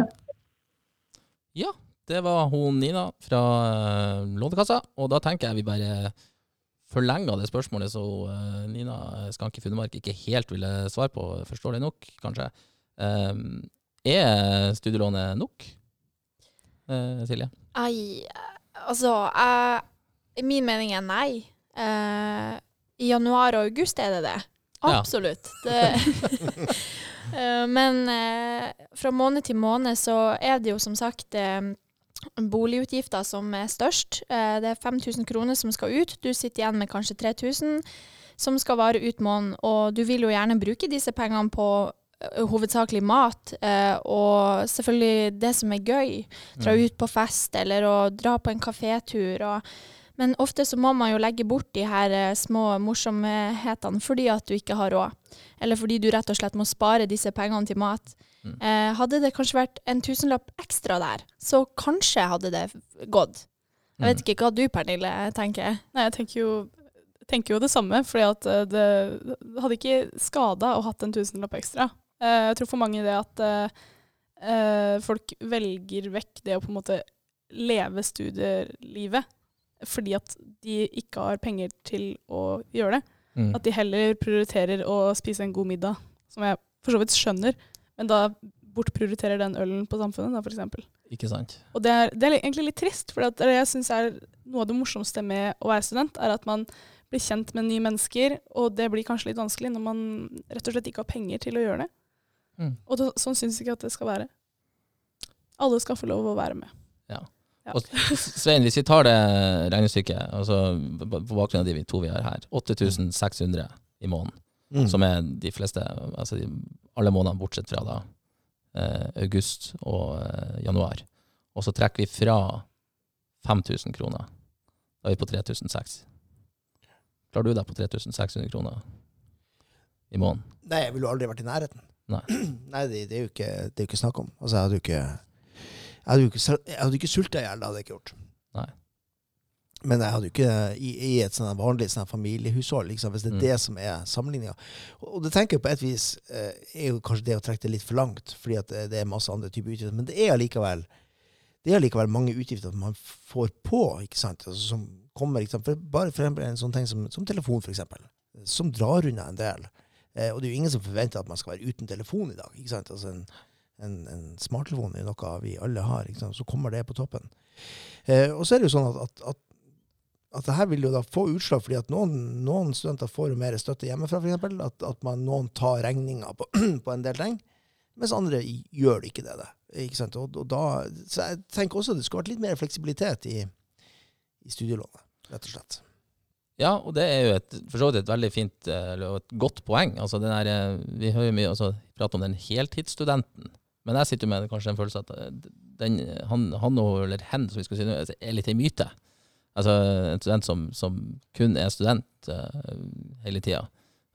[1.54, 1.70] Ja,
[2.10, 4.80] det var hun Nina fra eh, Lånekassa.
[5.00, 6.12] Og da tenker jeg vi bare
[6.94, 8.96] forlenger det spørsmålet så eh, Nina
[9.34, 12.48] Skanke Funnemark ikke helt ville svare på, forstår det nok, kanskje.
[13.00, 13.32] Eh,
[14.04, 15.64] er studielånet nok,
[16.88, 17.48] eh, Silje?
[17.74, 18.26] Ai,
[18.86, 19.80] altså eh,
[20.42, 21.44] Min mening er nei.
[21.76, 22.52] Eh,
[22.98, 24.36] I januar og august er det det.
[24.84, 24.98] Ja.
[24.98, 25.48] Absolutt.
[25.64, 25.78] Det,
[27.34, 31.72] Eh, men eh, fra måned til måned så er det jo som sagt eh,
[32.36, 34.22] boligutgifter som er størst.
[34.28, 36.14] Eh, det er 5000 kroner som skal ut.
[36.22, 37.80] Du sitter igjen med kanskje 3000
[38.36, 39.56] som skal vare ut måneden.
[39.62, 41.66] Og du vil jo gjerne bruke disse pengene på
[42.50, 46.14] hovedsakelig mat, eh, og selvfølgelig det som er gøy.
[46.62, 49.44] Dra ut på fest eller å dra på en kafétur.
[49.48, 49.74] Og,
[50.20, 54.46] men ofte så må man jo legge bort de her eh, små morsomhetene fordi at
[54.48, 55.16] du ikke har råd.
[55.62, 58.14] Eller fordi du rett og slett må spare disse pengene til mat.
[58.44, 58.58] Mm.
[58.60, 62.66] Eh, hadde det kanskje vært en tusenlapp ekstra der, så kanskje hadde det
[63.08, 63.46] gått.
[63.98, 65.78] Jeg vet ikke hva du, Pernille, tenker.
[65.94, 66.54] Nei, jeg tenker jo,
[67.30, 68.86] tenker jo det samme, fordi at eh, det,
[69.40, 71.88] det hadde ikke skada å hatt en tusenlapp ekstra.
[72.22, 73.84] Eh, Jeg tror for mange det at eh,
[74.42, 77.00] eh, folk velger vekk det å på en måte
[77.54, 79.30] leve studielivet
[79.84, 83.14] fordi at de ikke har penger til å gjøre det.
[83.36, 83.50] Mm.
[83.58, 85.98] At de heller prioriterer å spise en god middag,
[86.30, 87.56] som jeg for så vidt skjønner,
[87.98, 88.28] men da
[88.74, 90.86] bortprioriterer den ølen på samfunnet, da, for eksempel.
[91.12, 91.58] Ikke sant?
[91.76, 94.10] Og det er, det er egentlig litt trist, for det jeg syns er
[94.44, 96.64] noe av det morsomste med å være student, er at man
[97.12, 100.00] blir kjent med nye mennesker, og det blir kanskje litt vanskelig når man
[100.48, 101.90] rett og slett ikke har penger til å gjøre det.
[102.60, 102.76] Mm.
[102.86, 104.28] Og det, sånn syns jeg ikke at det skal være.
[105.64, 106.70] Alle skal få lov å være med.
[107.10, 107.20] Ja.
[107.72, 107.86] Og
[108.18, 109.14] Svein, hvis vi tar det
[109.72, 110.58] regnestykket, altså
[111.00, 113.68] på bakgrunn av de to vi har her, 8600
[114.04, 114.40] i måneden,
[114.74, 114.88] Mm.
[114.90, 115.78] som er de fleste,
[116.18, 116.48] altså de,
[116.98, 117.96] alle månedene bortsett fra da
[118.74, 121.02] eh, august og eh, januar.
[121.54, 122.64] Og så trekker vi fra
[123.46, 124.24] 5000 kroner.
[125.04, 126.00] Da er vi på 3600.
[127.30, 128.80] Klarer du deg på 3600 kroner
[130.10, 130.42] i måneden?
[130.64, 131.84] Nei, jeg ville aldri vært i nærheten.
[132.12, 132.20] Nei.
[132.74, 134.30] Nei, det, det er jo ikke, det er jo ikke snakk om.
[134.40, 137.60] Altså, jeg hadde jo ikke Jeg hadde jo ikke, jeg hadde ikke sulta i hjel,
[137.62, 138.14] det hadde jeg ikke gjort.
[138.58, 138.66] Nei.
[139.84, 143.32] Men jeg hadde jo ikke i, i et sånn vanlig sånn familiehushold, liksom, hvis det
[143.32, 143.40] er Mm.
[143.44, 144.54] det som er sammenligninga.
[145.04, 147.72] Og, det tenker jeg på et vis eh, er jo kanskje det å trekke det
[147.74, 149.92] litt for langt, fordi at det, det er masse andre typer utgifter.
[149.96, 150.84] Men det er allikevel
[151.64, 154.42] det er allikevel mange utgifter man får på, ikke sant?
[154.44, 154.82] Altså, som
[155.16, 155.64] kommer, ikke sant?
[155.64, 158.02] For bare for eksempel en sånn ting som, som telefon, for eksempel,
[158.44, 159.64] som drar unna en del.
[160.14, 162.38] Eh, og det er jo ingen som forventer at man skal være uten telefon i
[162.38, 162.50] dag.
[162.54, 162.90] ikke sant?
[162.94, 163.24] Altså en,
[163.82, 166.38] en, en smarttelefon er noe vi alle har, ikke sant?
[166.38, 167.26] så kommer det på toppen.
[168.04, 169.40] Eh, og så er det jo sånn at, at, at,
[170.38, 172.14] at det her vil jo da få utslag, fordi at noen,
[172.46, 174.46] noen studenter får jo mer støtte hjemmefra, f.eks.
[174.68, 176.48] At, at man, noen tar regninga på,
[176.84, 177.40] på en del ting,
[177.98, 179.34] mens andre gjør ikke det.
[179.38, 180.18] det ikke sant?
[180.18, 180.62] Og, og da,
[181.10, 185.56] så jeg tenker også det skulle vært litt mer fleksibilitet i, i studielånet, rett og
[185.56, 185.80] slett.
[186.60, 189.36] Ja, og det er jo et, for så vidt et veldig fint eh, eller et
[189.42, 189.96] godt poeng.
[189.98, 193.50] Altså, der, eh, vi hører jo mye altså, prate om den heltidsstudenten,
[193.84, 195.32] men jeg sitter jo med kanskje en følelse at eh,
[195.80, 195.98] den,
[196.30, 198.86] han, han eller hen som vi skal si nå, er litt en myte.
[199.58, 199.74] Altså
[200.14, 200.98] en student som, som
[201.36, 202.78] kun er student uh,
[203.22, 203.60] hele tida.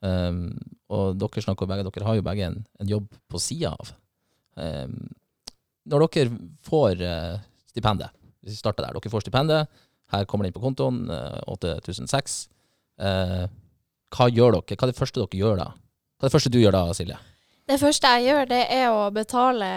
[0.04, 0.58] Um,
[0.92, 3.94] og dere snakker begge, dere har jo begge en, en jobb på sida av.
[4.60, 4.98] Um,
[5.88, 7.40] når dere får uh,
[7.72, 8.12] stipendet,
[8.44, 9.80] hvis vi starter der, dere får stipendet,
[10.12, 12.48] her kommer det inn på kontoen, eh, 8006.
[13.00, 13.46] Eh,
[14.16, 14.76] hva gjør dere?
[14.76, 15.70] Hva er det første dere gjør da?
[16.20, 17.18] Hva er det første du gjør da, Silje?
[17.70, 19.68] Det første jeg gjør, det er å betale,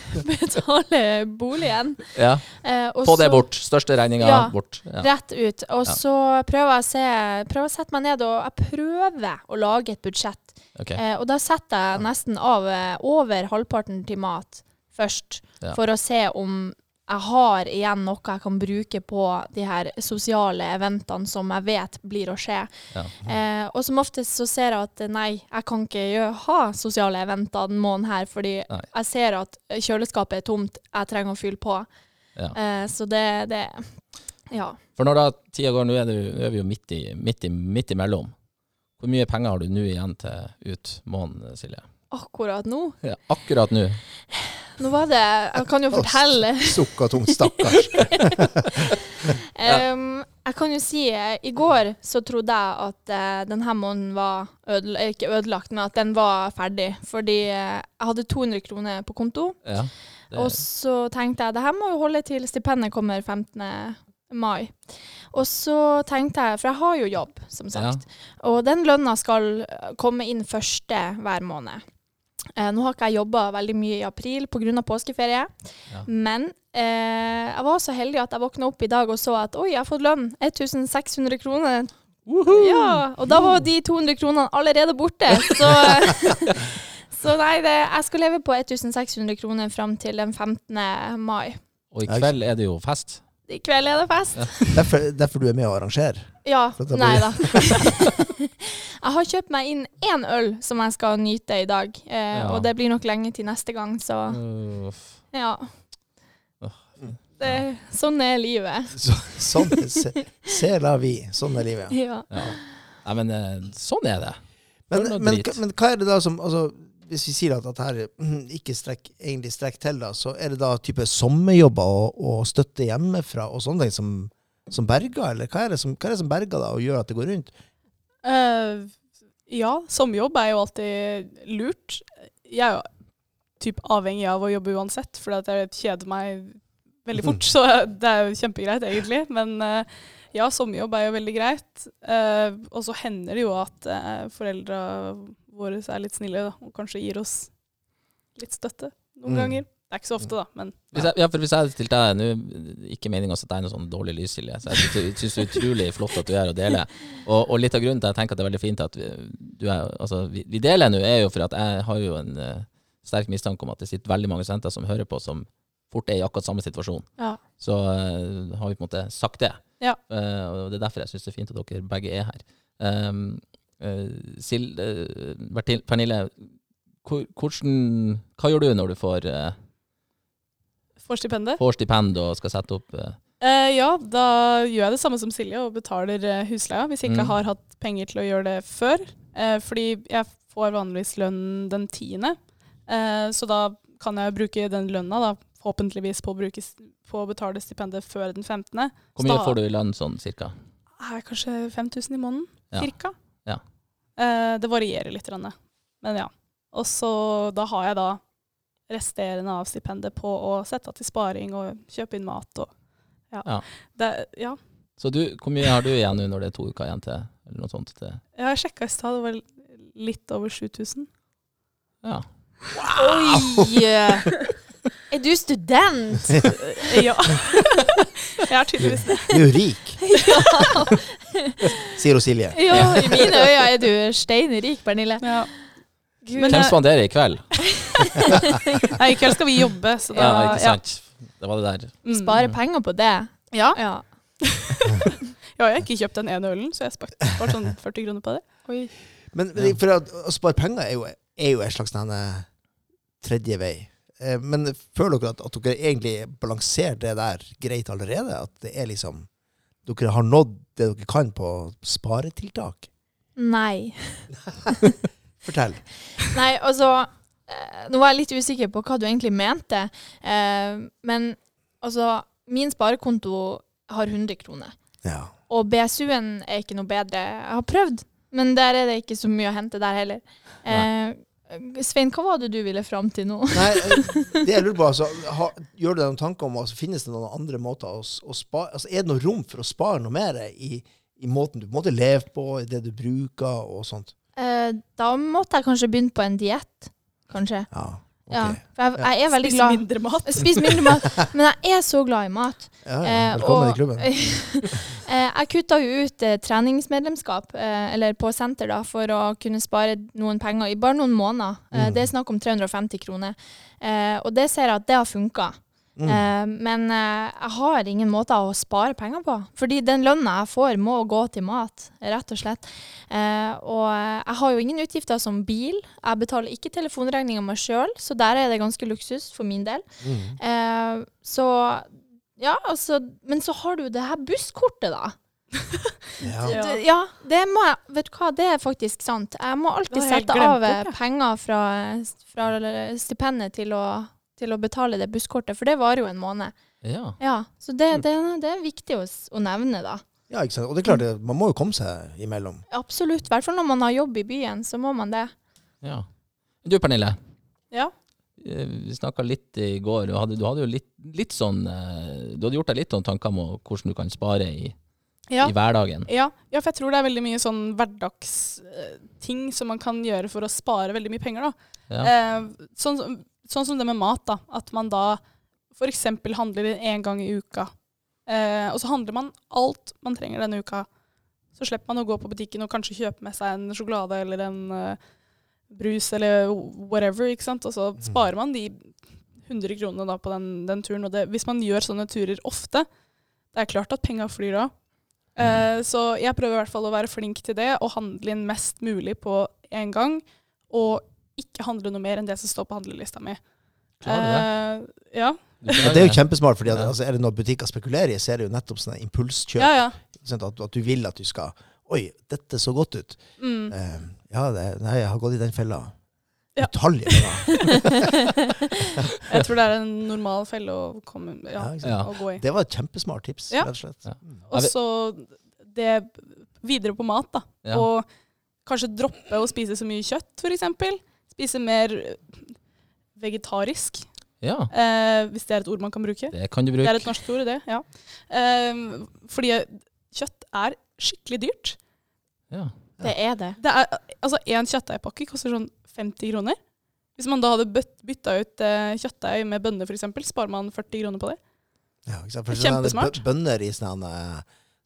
[0.30, 1.94] betale boligen.
[2.18, 3.54] Ja, Eh, Få det bort.
[3.56, 4.48] Største regninga Ja.
[4.52, 4.80] bort.
[4.84, 5.00] Ja.
[5.02, 5.62] Rett ut.
[5.70, 5.92] Og Ja.
[5.94, 9.90] så prøver jeg å se Prøver å sette meg ned og jeg prøver å lage
[9.92, 10.36] et budsjett.
[10.80, 10.96] Okay.
[10.96, 14.62] Eh, og da setter jeg nesten av eh, over halvparten til mat
[14.96, 15.40] først,
[15.74, 16.72] for å se om
[17.10, 21.98] jeg har igjen noe jeg kan bruke på de her sosiale eventene som jeg vet
[22.06, 22.60] blir å skje.
[22.94, 23.02] Ja.
[23.26, 27.72] Eh, og som oftest så ser jeg at nei, jeg kan ikke ha sosiale eventer
[27.72, 28.82] den måneden her, fordi Nei.
[29.00, 31.80] jeg ser at kjøleskapet er tomt, jeg trenger å fylle på.
[32.38, 32.52] Ja.
[32.54, 33.64] Eh, så det, det
[34.54, 34.70] Ja.
[34.98, 38.30] For når da tida går, nå er vi jo midt, i, midt, i, midt imellom.
[39.00, 41.80] Hvor mye penger har du nå igjen til ut måneden, Silje?
[42.12, 42.90] Akkurat nå.
[43.06, 43.86] Ja, akkurat nå.
[44.80, 47.90] Nå var det Jeg kan jo fortelle Sukka tungt, stakkars.
[49.92, 54.14] um, Jeg kan jo si eh, I går så trodde jeg at uh, denne måneden
[54.16, 56.94] var ødel ikke ødelagt, men at den var ferdig.
[57.06, 59.50] Fordi uh, jeg hadde 200 kroner på konto.
[59.68, 59.84] Ja.
[60.38, 63.62] Og så tenkte jeg det her må jo holde til stipendet kommer 15.
[64.32, 64.70] mai.
[65.34, 68.06] Og så tenkte jeg, for jeg har jo jobb, som sagt,
[68.46, 71.86] og den lønna skal eh, komme inn første hver måned.
[72.56, 74.82] Eh, nå har ikke jeg jobba veldig mye i april pga.
[74.82, 75.46] påskeferie,
[75.92, 76.02] Ja.
[76.06, 79.56] men eh, jeg var så heldig at jeg våkna opp i dag og så at
[79.56, 80.34] oi, jeg har fått lønn.
[80.40, 81.88] 1600 kroner.
[82.66, 85.30] Ja, og da var de 200 kronene allerede borte.
[85.56, 85.70] Så,
[87.22, 90.78] så nei, det, jeg skal leve på 1600 kroner fram til den 15.
[91.18, 91.56] mai.
[91.90, 93.22] Og i kveld er det jo fest.
[93.50, 94.36] I kveld er det fest.
[94.76, 96.22] Derfor, derfor du er med og arrangere?
[96.46, 96.68] Ja.
[96.94, 97.32] Nei da.
[99.02, 101.90] jeg har kjøpt meg inn én øl som jeg skal nyte i dag.
[102.06, 102.46] Eh, Ja.
[102.54, 104.28] Og det blir nok lenge til neste gang, så
[104.88, 105.00] Uff.
[105.34, 105.56] ja.
[107.40, 107.52] Det,
[107.96, 108.90] sånn er livet.
[109.00, 110.10] Så, sånn se,
[110.44, 111.14] se la vi.
[111.32, 111.94] Sånn er livet.
[111.96, 112.18] Ja.
[112.28, 112.42] Ja.
[113.06, 114.32] Nei, men eh, sånn er det.
[114.92, 116.66] Men, men, men hva er det da som altså,
[117.10, 120.60] Hvis vi sier at dette mm, ikke strekk, egentlig strekker til, da, så er det
[120.62, 124.12] da type sommerjobber og, og støtte hjemmefra og sånne ting som,
[124.70, 127.00] som berger, eller hva er, det som, hva er det som berger da og gjør
[127.00, 127.52] at det går rundt?
[128.20, 128.86] Uh,
[129.50, 131.98] ja, sommerjobb er jo alltid lurt.
[132.46, 132.86] Jeg er jo
[133.60, 136.46] typ avhengig av å jobbe uansett, for jeg kjeder meg
[137.08, 137.46] veldig fort.
[137.52, 139.24] Så det er jo kjempegreit, egentlig.
[139.34, 139.82] Men uh,
[140.36, 141.86] ja, sommerjobb er jo veldig greit.
[142.06, 144.80] Uh, og så hender det jo at uh, foreldra
[145.60, 147.50] våre er litt snille da, og kanskje gir oss
[148.40, 149.38] litt støtte noen Mm.
[149.44, 149.62] ganger.
[149.90, 152.12] Det er ikke så ofte, da, men Hvis jeg, ja, for hvis jeg stilt deg
[152.14, 152.26] Nå
[152.94, 154.54] ikke meningen å sette deg i noe sånn dårlig lys, Silje.
[154.62, 156.86] Så jeg syns det er utrolig flott at du er og deler.
[157.26, 158.94] Og, og litt av grunnen til at jeg tenker at det er veldig fint at
[159.00, 159.08] vi,
[159.58, 162.30] du er, altså, vi, vi deler nå, er jo for at jeg har jo en
[162.38, 162.62] uh,
[163.02, 165.42] sterk mistanke om at det sitter veldig mange studenter som hører på, som
[165.90, 167.02] fort er i akkurat samme situasjon.
[167.18, 167.34] ja.
[167.58, 169.50] Så uh, har vi på en måte sagt det.
[169.82, 169.96] Ja.
[170.06, 172.46] Uh, og det er derfor jeg syns det er fint at dere begge er her.
[172.78, 173.40] Um,
[174.44, 175.34] Sil, eh,
[175.88, 176.28] Pernille,
[177.08, 179.52] hvordan, hva gjør du når du får, uh,
[181.08, 181.58] får stipendet.
[181.58, 185.30] får stipend og skal sette opp eh, Eh, ja, da gjør jeg det samme som
[185.32, 187.30] Silje og betaler eh, husleia, hvis jeg ikke Mm.
[187.30, 189.00] har hatt penger til å gjøre det før.
[189.34, 192.34] Eh, fordi jeg får vanligvis lønn den tiende,
[192.86, 195.30] eh, så da kan jeg bruke den lønna da,
[195.62, 196.60] forhåpentligvis på å, bruke,
[197.08, 198.90] på å betale stipendet før den 15.
[199.16, 200.52] Hvor mye da- får du i lønn sånn cirka?
[201.10, 202.80] Er kanskje 5000 i måneden, Ja.
[202.82, 203.14] cirka.
[203.48, 203.58] Ja.
[204.20, 206.28] Eh, det varierer litt, men ja.
[206.72, 207.10] Og så
[207.54, 208.08] da har jeg da
[208.90, 212.72] resterende av stipendet på å sette av til sparing og kjøpe inn mat og
[213.30, 213.42] ja.
[213.46, 213.58] Ja.
[213.94, 214.08] Det,
[214.42, 214.56] ja.
[214.98, 217.22] Så du, hvor mye har du igjen nå når det er to uker igjen til?
[217.46, 218.16] Eller noe sånt til?
[218.36, 219.38] Jeg har sjekka i stad, det var
[220.10, 221.06] litt over 7000.
[222.04, 222.18] Ja.
[223.06, 223.84] Oi!
[225.14, 226.30] Er du student?
[227.08, 227.14] ja.
[228.50, 229.16] jeg er tydeligvis det.
[229.30, 229.90] Du er rik,
[232.00, 232.52] sier hun Silje.
[232.56, 235.18] Ja, i mine øyne er du steinrik, Bernille.
[235.20, 235.36] Pernille.
[235.36, 235.42] Ja.
[236.26, 236.40] Gud.
[236.40, 237.38] Men, Hvem eh, spanderer i kveld?
[239.00, 240.92] Nei, i kveld skal vi jobbe, så da Ja, ikke sant?
[241.40, 241.92] Det var det der.
[242.04, 242.16] Mm.
[242.18, 243.14] Spare penger på det.
[243.56, 243.70] Ja.
[243.80, 243.94] Ja.
[244.40, 248.24] ja, jeg har ikke kjøpt den ene ølen, så jeg har spart sånn 40 kroner
[248.24, 248.42] på det.
[248.68, 248.82] Oi.
[249.32, 252.20] Men, men for å, å spare penger er jo, er jo en slags denne
[253.24, 253.74] tredje vei.
[254.20, 258.42] Eh, Men føler dere at, at dere egentlig balanserer det der greit allerede?
[258.46, 259.26] At det er liksom
[259.88, 261.48] Dere har nådd det dere kan på
[261.82, 262.90] sparetiltak?
[263.40, 263.90] Nei.
[265.44, 265.72] Fortell.
[266.36, 266.90] Nei, altså
[267.48, 269.86] eh, Nå var jeg litt usikker på hva du egentlig mente.
[270.20, 271.32] Eh, men
[271.80, 274.76] altså Min sparekonto har 100 kroner.
[275.06, 275.24] Ja.
[275.50, 277.18] Og BSU-en er ikke noe bedre.
[277.18, 278.04] Jeg har prøvd,
[278.36, 280.20] men der er det ikke så mye å hente der heller.
[280.62, 281.16] Eh,
[281.82, 283.40] Svein, hva var det du ville fram til nå?
[283.42, 285.08] Nei, eh, det jeg lurer på, altså,
[285.38, 288.36] ha, gjør du deg noen tanker om altså, Finnes det noen andre måter å, å
[288.36, 290.78] spare altså, Er det noe rom for å spare noe mer i,
[291.20, 294.14] i måten du måte lever på, i det du bruker og sånt?
[294.38, 296.92] Eh, da måtte jeg kanskje begynne på en diett.
[297.30, 297.64] Kanskje.
[297.70, 297.88] Ja.
[298.32, 298.44] Ja,
[298.76, 300.30] for jeg, jeg er veldig glad glad mindre mat.
[300.34, 301.06] Spis mindre mat.
[301.36, 302.68] Men jeg er så glad i mat.
[302.86, 303.10] Ja, ja.
[303.10, 303.98] Eh, Velkommen og- i klubben.
[305.10, 309.58] Eh, jeg kutta jo ut eh, treningsmedlemskap, eh, eller på senter, da, for å kunne
[309.58, 311.56] spare noen penger i bare noen måneder.
[311.72, 311.94] Eh, Mm.
[311.96, 313.34] Det er snakk om 350 kroner.
[313.82, 315.48] Eh, og det ser jeg at det har funka.
[316.00, 316.10] Mm.
[316.10, 319.36] Eh, men eh, jeg har ingen måter å spare penger på.
[319.60, 322.68] Fordi den lønna jeg får, må gå til mat, rett og slett.
[323.12, 325.78] Eh, og jeg har jo ingen utgifter som bil.
[326.00, 329.84] Jeg betaler ikke telefonregninga meg sjøl, så der er det ganske luksus for min del.
[330.04, 330.20] Mm.
[330.50, 331.48] Eh, så
[332.40, 335.10] ja, altså Men så har du det her busskortet, da.
[335.10, 335.18] Ja.
[336.20, 339.34] Du, Ja, det må jeg Vet du hva, det er faktisk sant.
[339.40, 341.60] Jeg må alltid sette av penger fra,
[342.30, 342.48] fra
[343.00, 343.84] stipendet til å,
[344.40, 346.56] til å betale det busskortet, for det varer jo en måned.
[346.82, 347.12] Ja.
[347.20, 349.04] Ja, Så det, det, det er viktig å,
[349.36, 349.98] å nevne, da.
[350.32, 350.68] ja, ikke sant.
[350.70, 352.58] Og det er klart, det, man må jo komme seg imellom.
[352.76, 353.28] Absolutt.
[353.28, 355.26] I hvert fall når man har jobb i byen, så må man det.
[355.84, 356.02] ja.
[356.68, 357.14] Du Pernille,
[357.72, 357.86] Ja.
[358.44, 362.34] eh, vi snakka litt i går, og hadde, du hadde jo litt, litt sånn eh,
[362.36, 364.68] Du hadde gjort deg litt sånn tanker om hvordan du kan spare i,
[365.32, 365.46] Ja.
[365.48, 366.04] i hverdagen.
[366.12, 370.28] Ja, ja, for jeg tror det er veldig mye sånn hverdagsting som man kan gjøre
[370.32, 371.48] for å spare veldig mye penger.
[371.48, 371.52] da.
[371.90, 372.02] Ja.
[372.04, 373.00] Eh, sånn,
[373.50, 374.38] sånn som det med mat, da.
[374.56, 375.18] At man da
[375.74, 376.06] f.eks.
[376.36, 377.68] handler én gang i uka.
[378.30, 380.84] Eh, og så handler man alt man trenger denne uka.
[381.56, 384.44] Så slipper man å gå på butikken og kanskje kjøpe med seg en sjokolade eller
[384.46, 385.08] en uh,
[385.66, 386.48] brus eller
[386.90, 387.28] whatever.
[387.28, 387.66] ikke sant?
[387.68, 388.68] Og så sparer man de
[389.50, 391.08] 100 kronene da på den, den turen.
[391.08, 392.84] Og det, hvis man gjør sånne turer ofte,
[393.50, 394.76] det er klart at penga flyr av.
[395.40, 398.46] Uh, så jeg prøver i hvert fall å være flink til det, og handle inn
[398.48, 399.42] mest mulig på
[399.74, 400.20] én gang.
[400.70, 401.02] Og
[401.42, 403.36] ikke handle noe mer enn det som står på handlelista mi.
[404.04, 404.42] Klarer du det?
[404.42, 405.32] Eh, ja.
[405.60, 408.40] Du det er jo kjempesmart, at, altså, er det noe butikker spekulerer i, så er
[408.40, 409.60] det jo nettopp sånne impulskjøp.
[409.60, 410.20] ja, ja.
[410.24, 410.46] sant?
[410.46, 411.52] At, at du vil at du skal
[411.90, 413.16] Oi, dette så godt ut.
[413.42, 413.72] Mm.
[413.74, 415.80] Uh, ja, det, nei, jeg har gått i den fella.
[416.54, 416.68] Ja.
[416.68, 418.30] Utallige ganger.
[419.34, 421.92] Jeg tror det er en normal felle å, komme, ja, Ja.
[421.92, 422.00] Ja.
[422.10, 422.38] å gå i.
[422.42, 423.64] Det var et kjempesmart tips, Ja.
[423.66, 424.06] rett og slett.
[424.06, 424.14] Ja.
[424.22, 424.40] Mm.
[424.50, 424.84] Og så
[425.78, 425.92] det
[426.66, 427.42] videre på mat, da.
[427.66, 427.78] Ja.
[427.80, 428.04] Og
[428.68, 430.66] kanskje droppe å spise så mye kjøtt, f.eks.
[431.32, 431.92] Spise mer
[433.20, 434.02] vegetarisk,
[434.42, 436.30] Ja, eh, hvis det er et ord man kan bruke.
[436.32, 436.86] det kan du bruke.
[436.86, 437.58] Det er et norsk ord, det.
[437.68, 437.82] ja.
[438.30, 439.50] Eh, fordi
[440.16, 441.76] kjøtt er skikkelig dyrt.
[442.50, 442.68] Ja.
[443.00, 443.54] Det er det.
[443.62, 443.86] Det er,
[444.22, 446.54] altså, En kjøttdeigpakke koster sånn 50 kroner.
[447.16, 451.02] Hvis man da hadde bytt- bytta ut eh, kjøttdeig med bønner, f.eks., sparer man 40
[451.02, 451.38] kroner på det.
[452.08, 452.46] Ja, ikke sant?
[452.46, 453.22] For Det kjempesmart.
[453.24, 454.12] Bønner i sånne,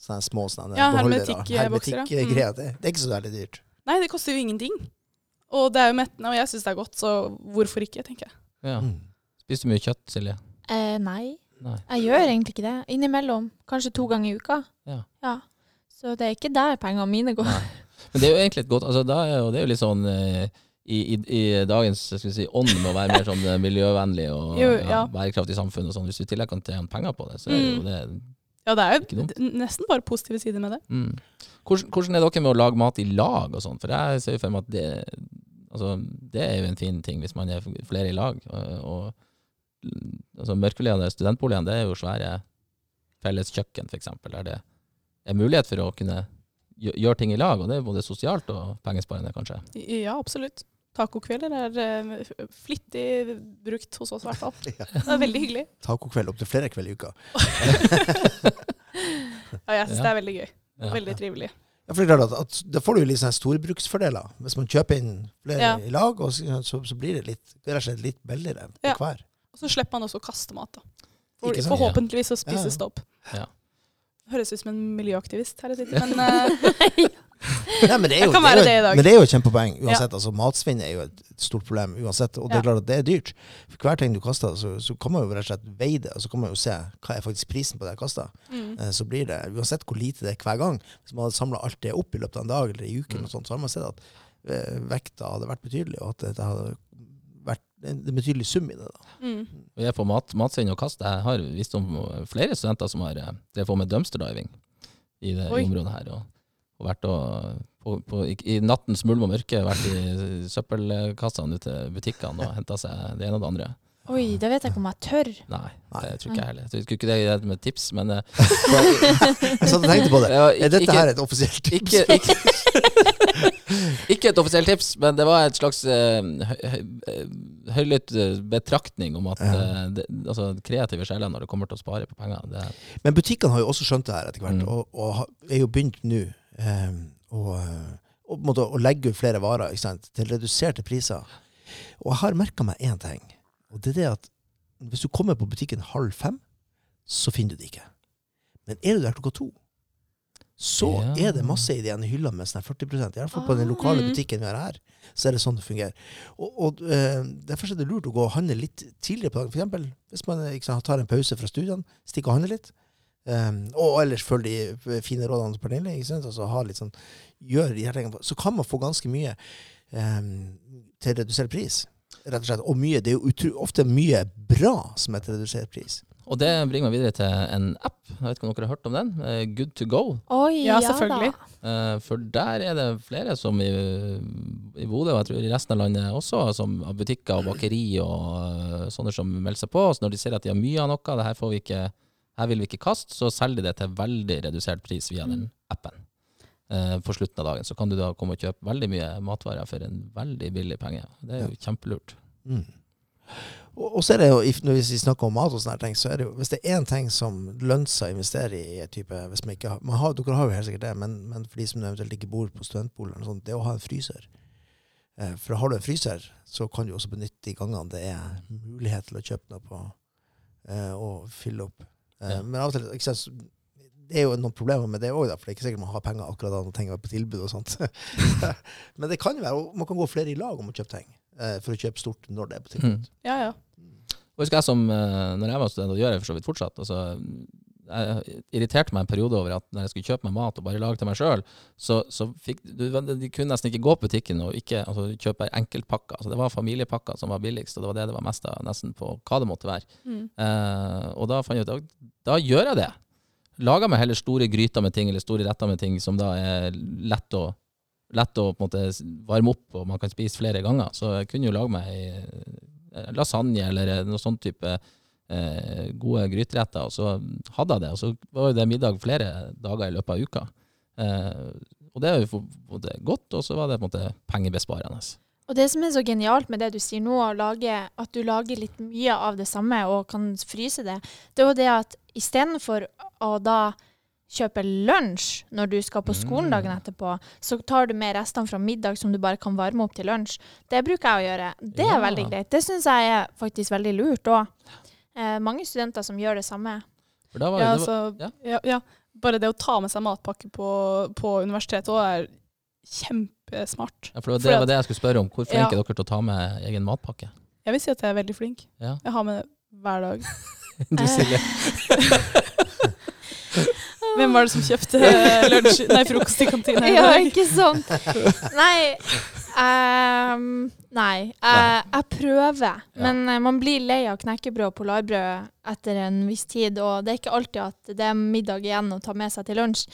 [0.03, 1.23] sånne små sånne Ja, beholdere.
[1.23, 2.35] hermetikkbokser, hermetikk mm.
[2.35, 3.61] Det, det er ikke så veldig dyrt.
[3.87, 4.75] Nei, det koster jo ingenting.
[5.55, 7.11] Og det er jo mettende, og jeg syns det er godt, så
[7.55, 8.35] hvorfor ikke, tenker jeg.
[8.67, 8.81] ja.
[8.83, 8.97] Mm.
[9.45, 10.35] Spiser du mye kjøtt, Silje?
[10.73, 11.75] Eh, nei, Nei.
[11.91, 12.77] jeg gjør egentlig ikke det.
[12.95, 13.51] Innimellom.
[13.69, 14.57] Kanskje to ganger i uka.
[14.89, 15.35] Ja.
[15.95, 17.45] Så det er ikke der pengene mine går.
[17.45, 17.61] Nei.
[18.13, 19.81] Men det er jo egentlig et godt altså, det, er jo, Det er jo litt
[19.81, 20.49] sånn eh,
[20.85, 24.27] i, i, i dagens skal vi si, ånd med å være mer sånn eh, miljøvennlig
[24.35, 25.03] og Jo, ja, ja.
[25.13, 26.09] bærekraftig samfunn og sånn.
[26.09, 28.01] Hvis du i tillegg kan tjene penger på det, så er jo ikke det
[28.65, 30.81] Ja, det er jo nesten bare positive sider med det.
[30.89, 31.15] mm.
[31.69, 33.81] hvordan, hvordan er dere med å lage mat i lag og sånn?
[33.81, 34.87] For jeg ser jo for meg at det,
[35.75, 35.91] altså,
[36.35, 38.39] det er jo en fin ting hvis man er flere i lag.
[38.49, 39.91] Og, og
[40.39, 42.37] altså, Mørkeliggende studentboligene, det er jo svære
[43.25, 44.09] felles kjøkken, f.eks.
[44.31, 44.59] Der det
[45.33, 46.23] er mulighet for å kunne
[46.85, 49.61] gjøre ting i lag, og det er både sosialt og pengesparende, kanskje.
[49.79, 50.65] Ja, absolutt.
[50.95, 53.07] Tacokvelder er eh, flittig
[53.67, 54.53] brukt hos oss, i hvert fall.
[54.79, 54.87] Ja.
[54.93, 55.65] Det er veldig hyggelig.
[55.87, 57.15] Tacokveld opptil flere kvelder i uka.
[59.65, 60.03] Ja, jeg syns Ja.
[60.05, 60.49] det er veldig gøy.
[60.85, 60.89] Ja.
[60.95, 61.49] Veldig trivelig.
[61.87, 64.31] Ja, for det er klart at, at Da får du litt sånne storbruksfordeler.
[64.41, 65.11] Hvis man kjøper inn
[65.45, 65.73] flere Ja.
[65.79, 68.71] i lag, og så, så, så blir det litt, det rett og slett litt billigere
[68.83, 68.95] Ja.
[68.97, 69.21] hver.
[69.53, 70.81] Og så slipper man også å kaste mat, da.
[71.41, 72.59] For, forhåpentligvis så Ja, ja.
[72.59, 73.01] spises det opp.
[73.35, 73.45] Ja.
[74.33, 77.11] Høres ut som en miljøaktivist her jeg sitter, men uh,
[77.85, 78.97] Nei, men det er jo, det være jo, det i dag.
[78.97, 80.15] Men det er jo et kjempepoeng uansett.
[80.17, 82.39] Altså, matsvinn er jo et stort problem uansett.
[82.41, 82.61] Og det Ja.
[82.63, 83.33] er klart at det er dyrt.
[83.69, 86.15] For hver ting du kaster, så, så kan man jo rett og slett veie det.
[86.17, 86.73] Og så kan man jo se
[87.05, 88.31] hva er faktisk prisen på det jeg kaster.
[88.49, 88.71] mm.
[88.81, 91.61] Eh, Så blir det, uansett hvor lite det er hver gang, hvis man hadde samla
[91.67, 93.29] alt det opp i løpet av en dag eller i uken, Mm.
[93.35, 94.01] sånt, så hadde man sett at
[94.49, 96.77] eh, vekta hadde vært betydelig, og at det hadde
[97.85, 98.89] vært er en betydelig sum i det.
[98.89, 99.17] da.
[99.23, 99.65] Mm.
[99.77, 101.99] Og jeg på mat, matsvinn og kast, jeg har visst om
[102.31, 104.49] flere studenter som har det drevet på med dumpster diving
[105.25, 105.65] i det Oi.
[105.65, 106.11] området her.
[106.17, 106.23] Og,
[106.81, 111.79] og vært og, på, på, i, I nattens mulm og mørke vært i søppelkassene ute
[111.87, 113.71] i butikkene og henta seg det ene og det andre.
[114.13, 115.29] Oi, det vet jeg ikke om jeg tør.
[115.49, 116.01] Nei, Nei.
[116.05, 116.65] det tror ikke jeg heller.
[116.75, 118.23] Jeg skulle ikke det gitt med tips, men eh,
[119.63, 120.29] Jeg satt og tenkte på det.
[120.35, 121.95] Ja, Er dette ikke- her et offisielt tips?
[121.95, 122.35] ikke, ikke,
[124.15, 126.77] ikke et offisielt tips, men det var et slags eh, høy,
[127.79, 129.53] høylytt eh, betraktning om at Ja.
[129.57, 132.45] eh, det, altså, kreative sjeler når det kommer til å spare på penger.
[132.53, 132.65] Det,
[133.09, 134.69] Men butikkene har jo også skjønt det her etter hvert, Mm.
[134.69, 136.27] og, og er jo begynt nå
[136.61, 137.01] um,
[137.33, 137.57] å,
[138.29, 138.37] å,
[138.69, 141.25] å legge ut flere varer ikke sant, til reduserte priser.
[142.05, 143.23] Og jeg har merka meg én ting,
[143.75, 144.31] og det er det at
[144.85, 146.39] hvis du kommer på butikken halv fem,
[147.07, 147.85] så finner du det ikke.
[148.69, 149.51] Men er du der klokka to,
[150.57, 151.29] så Ja.
[151.29, 153.67] er det masse i de hylla med sånn her 40 I hvert fall på den
[153.67, 153.73] Ah.
[153.75, 154.11] lokale Mm.
[154.13, 154.79] butikken vi har her.
[155.15, 155.93] Så er det sånn det fungerer.
[156.39, 159.51] Og, og uh, Derfor er det lurt å gå og handle litt tidligere på dagen.
[159.51, 162.71] Eksempel, hvis man ikke sant, tar en pause fra studiene, stikker og handle litt.
[163.27, 165.97] Um, og ellers følger de fine rådene til Pernille.
[165.97, 166.25] Ikke sant?
[166.25, 166.93] Altså, ha litt sånn,
[167.43, 168.23] gjør de her tingene.
[168.23, 169.35] Så kan man få ganske mye
[169.93, 170.59] um,
[171.01, 171.87] til redusert pris.
[172.25, 172.63] Rett og slett.
[172.65, 176.01] Og mye, det er jo utro, ofte mye bra som er til redusert pris.
[176.25, 177.99] Og det bringer meg videre til en app.
[178.09, 179.11] Jeg vet ikke om dere har hørt om den?
[179.21, 179.99] Eh, Good to go.
[180.33, 181.35] Oi, Ja, ja, selvfølgelig.
[181.37, 181.69] da.
[181.69, 185.77] Eh, For der er det flere som i, i Bodø, og jeg tror i resten
[185.77, 189.85] av landet også, som har butikker og bakeri og eh, sånne som melder seg på.
[189.93, 191.83] Så når de ser at de har mye av noe, det her, får vi ikke,
[192.41, 195.51] her vil vi ikke kaste, så selger de det til veldig redusert pris via den
[195.69, 196.07] appen.
[196.73, 199.69] Eh, På slutten av dagen så kan du da komme og kjøpe veldig mye matvarer
[199.69, 201.05] for en veldig billig penge.
[201.21, 202.17] Det er jo kjempelurt.
[202.49, 202.65] Mm.
[203.75, 205.97] Og, og så er det jo, hvis når vi snakker om mat og sånne ting,
[205.99, 208.79] så er det jo, hvis det er én ting som lønner seg å investere i,
[208.95, 211.47] type, hvis man ikke har, man har, Dere har jo helt sikkert det, men, men
[211.51, 214.29] for de som eventuelt ikke bor på studentbolig, det er å ha en fryser.
[215.21, 218.39] Eh, For har du en fryser, så kan du også benytte de gangene det er
[218.49, 219.83] mulighet til å kjøpe noe på,
[220.71, 221.85] eh, og fylle opp.
[222.25, 222.41] Ja.
[222.41, 223.43] Men av og til ikke sant,
[224.11, 226.05] det er jo noen problemer med det òg, for det er ikke sikkert man har
[226.05, 227.77] penger akkurat da når ting er på tilbud og sånt.
[228.99, 230.97] Men det kan jo være, og man kan gå flere i lag om å kjøpe
[230.97, 233.07] ting, eh, for å kjøpe stort når det er på tilbud.
[233.07, 233.13] Mm.
[233.29, 233.53] Ja, ja.
[234.35, 236.49] Og husker jeg som, eh, når jeg var student, og gjør jeg for så vidt
[236.49, 237.03] fortsatt, altså,
[237.85, 240.81] jeg irriterte meg en periode over at når jeg skulle kjøpe meg mat og bare
[240.81, 241.43] lage til meg sjøl,
[241.77, 245.51] så, så fikk du, de kunne nesten ikke gå på butikken og ikke altså, kjøpe
[245.61, 246.19] enkeltpakker.
[246.19, 248.61] Altså, det var familiepakker som var billigst, og det var det det var mest av,
[248.67, 250.01] nesten på hva det måtte være.
[250.09, 250.23] Mm.
[250.47, 252.91] Eh, og da fant jeg ut at da gjør jeg det.
[253.63, 256.75] Lager meg heller store gryter med ting, eller store retter med ting som da er
[256.75, 257.47] lett å,
[258.15, 258.89] lett å måte
[259.29, 260.91] varme opp, og man kan spise flere ganger.
[260.97, 266.89] Så jeg kunne jo lage meg eh, lasagne eller noe sånn type eh, gode gryteretter,
[266.89, 267.17] og så
[267.57, 267.93] hadde jeg det.
[267.95, 270.47] Og så var jo det middag flere dager i løpet av uka.
[271.05, 271.47] Eh,
[271.95, 274.99] og det er jo både godt, og så var det på en måte pengebesparende.
[275.49, 278.23] Og det som er så genialt med det du sier nå, å lage, at du
[278.25, 280.97] lager litt mye av det samme og kan fryse det,
[281.35, 282.87] det er jo det at istedenfor
[283.21, 283.75] å da
[284.35, 286.79] kjøpe lunsj når du skal på skolen dagen Mm.
[286.81, 290.07] etterpå, så tar du med restene fra middag som du bare kan varme opp til
[290.07, 290.39] lunsj.
[290.71, 291.55] Det bruker jeg å gjøre.
[291.61, 292.01] Det er Ja.
[292.01, 292.51] veldig greit.
[292.51, 294.47] Det syns jeg er faktisk veldig lurt òg.
[295.15, 296.83] Eh, mange studenter som gjør det samme.
[297.31, 298.31] For da var, Ja, det var, altså, ja.
[298.45, 298.59] ja.
[298.65, 298.81] Ja,
[299.17, 302.29] Bare det å ta med seg matpakke på, på universitetet òg er
[303.55, 304.11] kjempesmart.
[304.15, 305.31] ja, for det var det, at- det jeg skulle spørre om.
[305.31, 305.79] Hvor flinke Ja.
[305.79, 307.29] er dere til å ta med egen matpakke?
[307.65, 308.67] Jeg vil si at jeg er veldig flink.
[308.81, 308.97] Ja.
[309.05, 309.49] Jeg har med det
[309.83, 310.23] hver dag.
[310.91, 311.05] Du.
[311.07, 311.39] Silje.
[314.15, 315.01] Hvem var det som kjøpte
[315.53, 317.91] lunsj, nei, frokost i kantina i Ja, ikke sant?
[318.55, 318.95] Nei.
[319.55, 321.31] Um, nei.
[321.31, 322.83] Jeg, jeg prøver.
[322.99, 327.13] Men eh, man blir lei av knekkebrød og polarbrød etter en viss tid, og det
[327.13, 329.87] er ikke alltid at det er middag igjen å ta med seg til lunsj.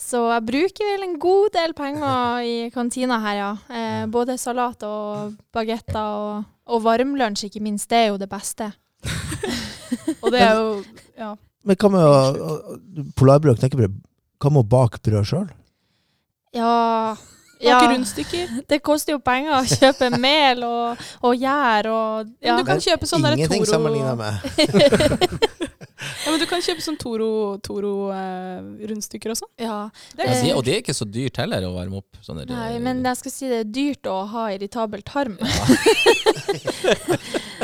[0.00, 3.52] Så jeg bruker vel en god del penger i kantina her, ja.
[3.70, 7.88] Uh, både salat og bagetter og, og varmlunsj, ikke minst.
[7.90, 8.72] Det er jo det beste.
[10.24, 10.70] Og det er jo
[11.18, 11.34] ja.
[11.66, 12.76] Men hva med å-
[13.18, 13.96] polarbrød og knekkebrød?
[14.42, 15.48] Hva med å bake brød sjøl?
[16.56, 17.16] Ja,
[17.56, 17.78] Bake ja.
[17.90, 18.48] rundstykker.
[18.70, 22.54] Det koster jo penger å kjøpe mel og, og gjær og Ja.
[22.54, 24.34] Men Du kan kjøpe sånn der Ingenting Toro sammenligna med
[25.96, 27.28] ja, men du kan kjøpe sånn Toro,
[27.64, 28.60] Toro eh,
[29.32, 29.48] også.
[29.60, 29.78] ja.
[30.16, 33.02] Det er og det er ikke så dyrt heller å varme opp sånne Nei, men
[33.04, 35.38] jeg skal si det er dyrt å ha irritabel tarm.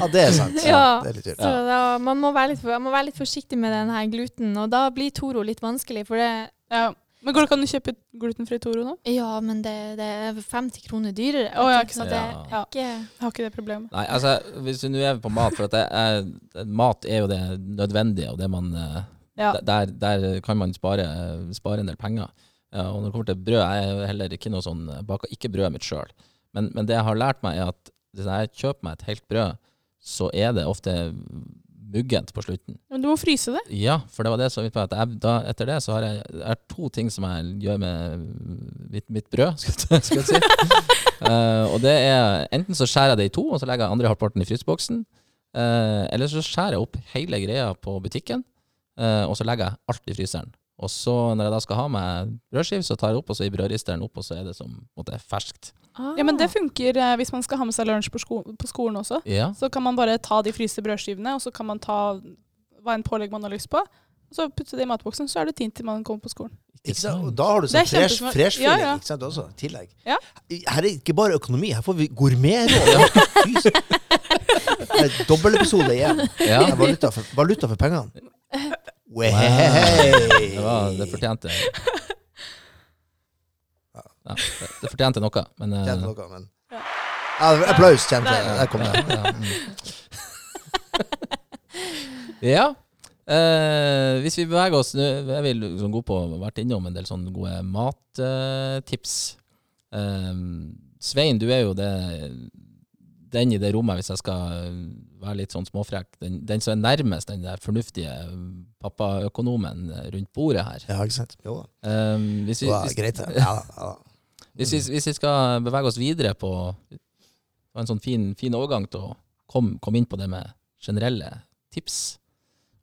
[0.02, 0.56] Ja, det er sant.
[0.66, 0.86] Ja.
[1.04, 1.42] Det er litt dyrt.
[1.42, 4.56] Så da, man, må være litt, man må være litt forsiktig med den her gluten,
[4.58, 6.06] og da blir Toro litt vanskelig.
[6.08, 6.30] For det
[6.72, 6.88] ja.
[7.22, 8.92] Men går det kan du kjøpe glutenfri Toro nå?
[9.06, 11.52] Ja, men det, det er 50 kroner dyrere.
[11.54, 12.10] Å, ja, ikke så sant.
[12.10, 12.40] det Ja.
[12.50, 12.62] Ja.
[12.66, 13.92] ikke Jeg har ikke det problemet.
[13.94, 14.32] Nei, altså,
[14.66, 17.40] hvis du nå er på mat, for at det er, mat er jo det
[17.78, 19.00] nødvendige, og det man eh,
[19.38, 19.52] Ja.
[19.62, 21.06] der, der kan man spare,
[21.54, 22.28] spare en del penger.
[22.72, 25.32] Ja, og når det kommer til brød, jeg er heller ikke noe sånn bak Baker
[25.36, 26.10] ikke brødet mitt sjøl.
[26.56, 29.24] Men, men det jeg har lært meg, er at hvis jeg kjøper meg et helt
[29.28, 29.60] brød,
[30.02, 30.92] så er det ofte
[31.92, 32.76] muggent på slutten.
[32.90, 33.62] Men du må fryse det.
[33.76, 36.06] Ja, for det var det som vidt på at jeg, da, etter det så har
[36.06, 36.22] jeg,
[36.52, 38.22] er to ting som jeg gjør med
[38.92, 40.40] mitt, mitt brød, skal jeg, skal jeg si.
[41.26, 43.96] uh, og det er enten så skjærer jeg det i to, og så legger jeg
[43.96, 45.04] andre halvparten i fryseboksen.
[45.52, 48.44] Uh, eller så skjærer jeg opp hele greia på butikken,
[49.00, 50.52] uh, og så legger jeg alt i fryseren.
[50.82, 53.46] Og så når jeg da skal ha med brødskive, så tar jeg opp, og så
[53.46, 55.72] i brødristeren opp, og så er det som måte, ferskt.
[55.94, 56.12] ah.
[56.18, 58.70] Ja, men det funker eh, hvis man skal ha med seg lunsj på, sko på
[58.70, 59.20] skolen også.
[59.28, 62.18] Ja, Så kan man bare ta de fryste brødskivene, og så kan man ta
[62.82, 63.78] hva en pålegg man har lyst på.
[64.32, 66.56] Og så putte det i matboksen, så er det tid til man kommer på skolen.
[66.82, 67.22] Ikke sant?
[67.28, 68.94] Og da har du sånn fresh, fresh feeling ja.
[68.98, 69.92] ikke sant, også, tillegg.
[70.08, 70.16] Ja.
[70.50, 73.20] Her er ikke bare økonomi, her får vi gourmetråd.
[75.28, 76.24] Dobbelepisode igjen.
[76.42, 76.62] ja.
[76.66, 78.10] Det Valuta for, valuta for pengene.
[79.12, 79.32] Wey.
[79.32, 81.48] Det, var, det fortjente
[83.96, 84.02] ja,
[84.32, 84.36] det,
[84.80, 86.48] det fortjente noe, men eh, noe, men
[87.42, 88.44] ja, Applaus kjente jeg.
[88.58, 88.92] Der kom det.
[89.10, 89.22] Ja.
[89.34, 89.44] mm.
[92.54, 92.66] ja.
[93.22, 97.32] Eh, hvis vi beveger oss Nå Jeg vil liksom på vært innom en del sånne
[97.34, 99.14] gode mattips.
[99.94, 100.32] Eh,
[101.02, 101.90] Svein, du er jo det,
[103.32, 104.70] den i det rommet, hvis jeg skal
[105.22, 108.12] være litt sånn småfrekk, den, den som er nærmest den der fornuftige
[108.82, 110.86] pappaøkonomen rundt bordet her.
[110.88, 111.36] Ja, ikke sant?
[111.46, 111.66] Jo da.
[112.14, 113.22] Um, hvis, vi, hvis, greit.
[113.36, 113.92] Ja, ja.
[114.60, 116.52] hvis, vi, hvis vi skal bevege oss videre på
[117.78, 119.14] en sånn fin, fin overgang til å
[119.52, 120.52] komme kom inn på det med
[120.82, 121.30] generelle
[121.72, 122.18] tips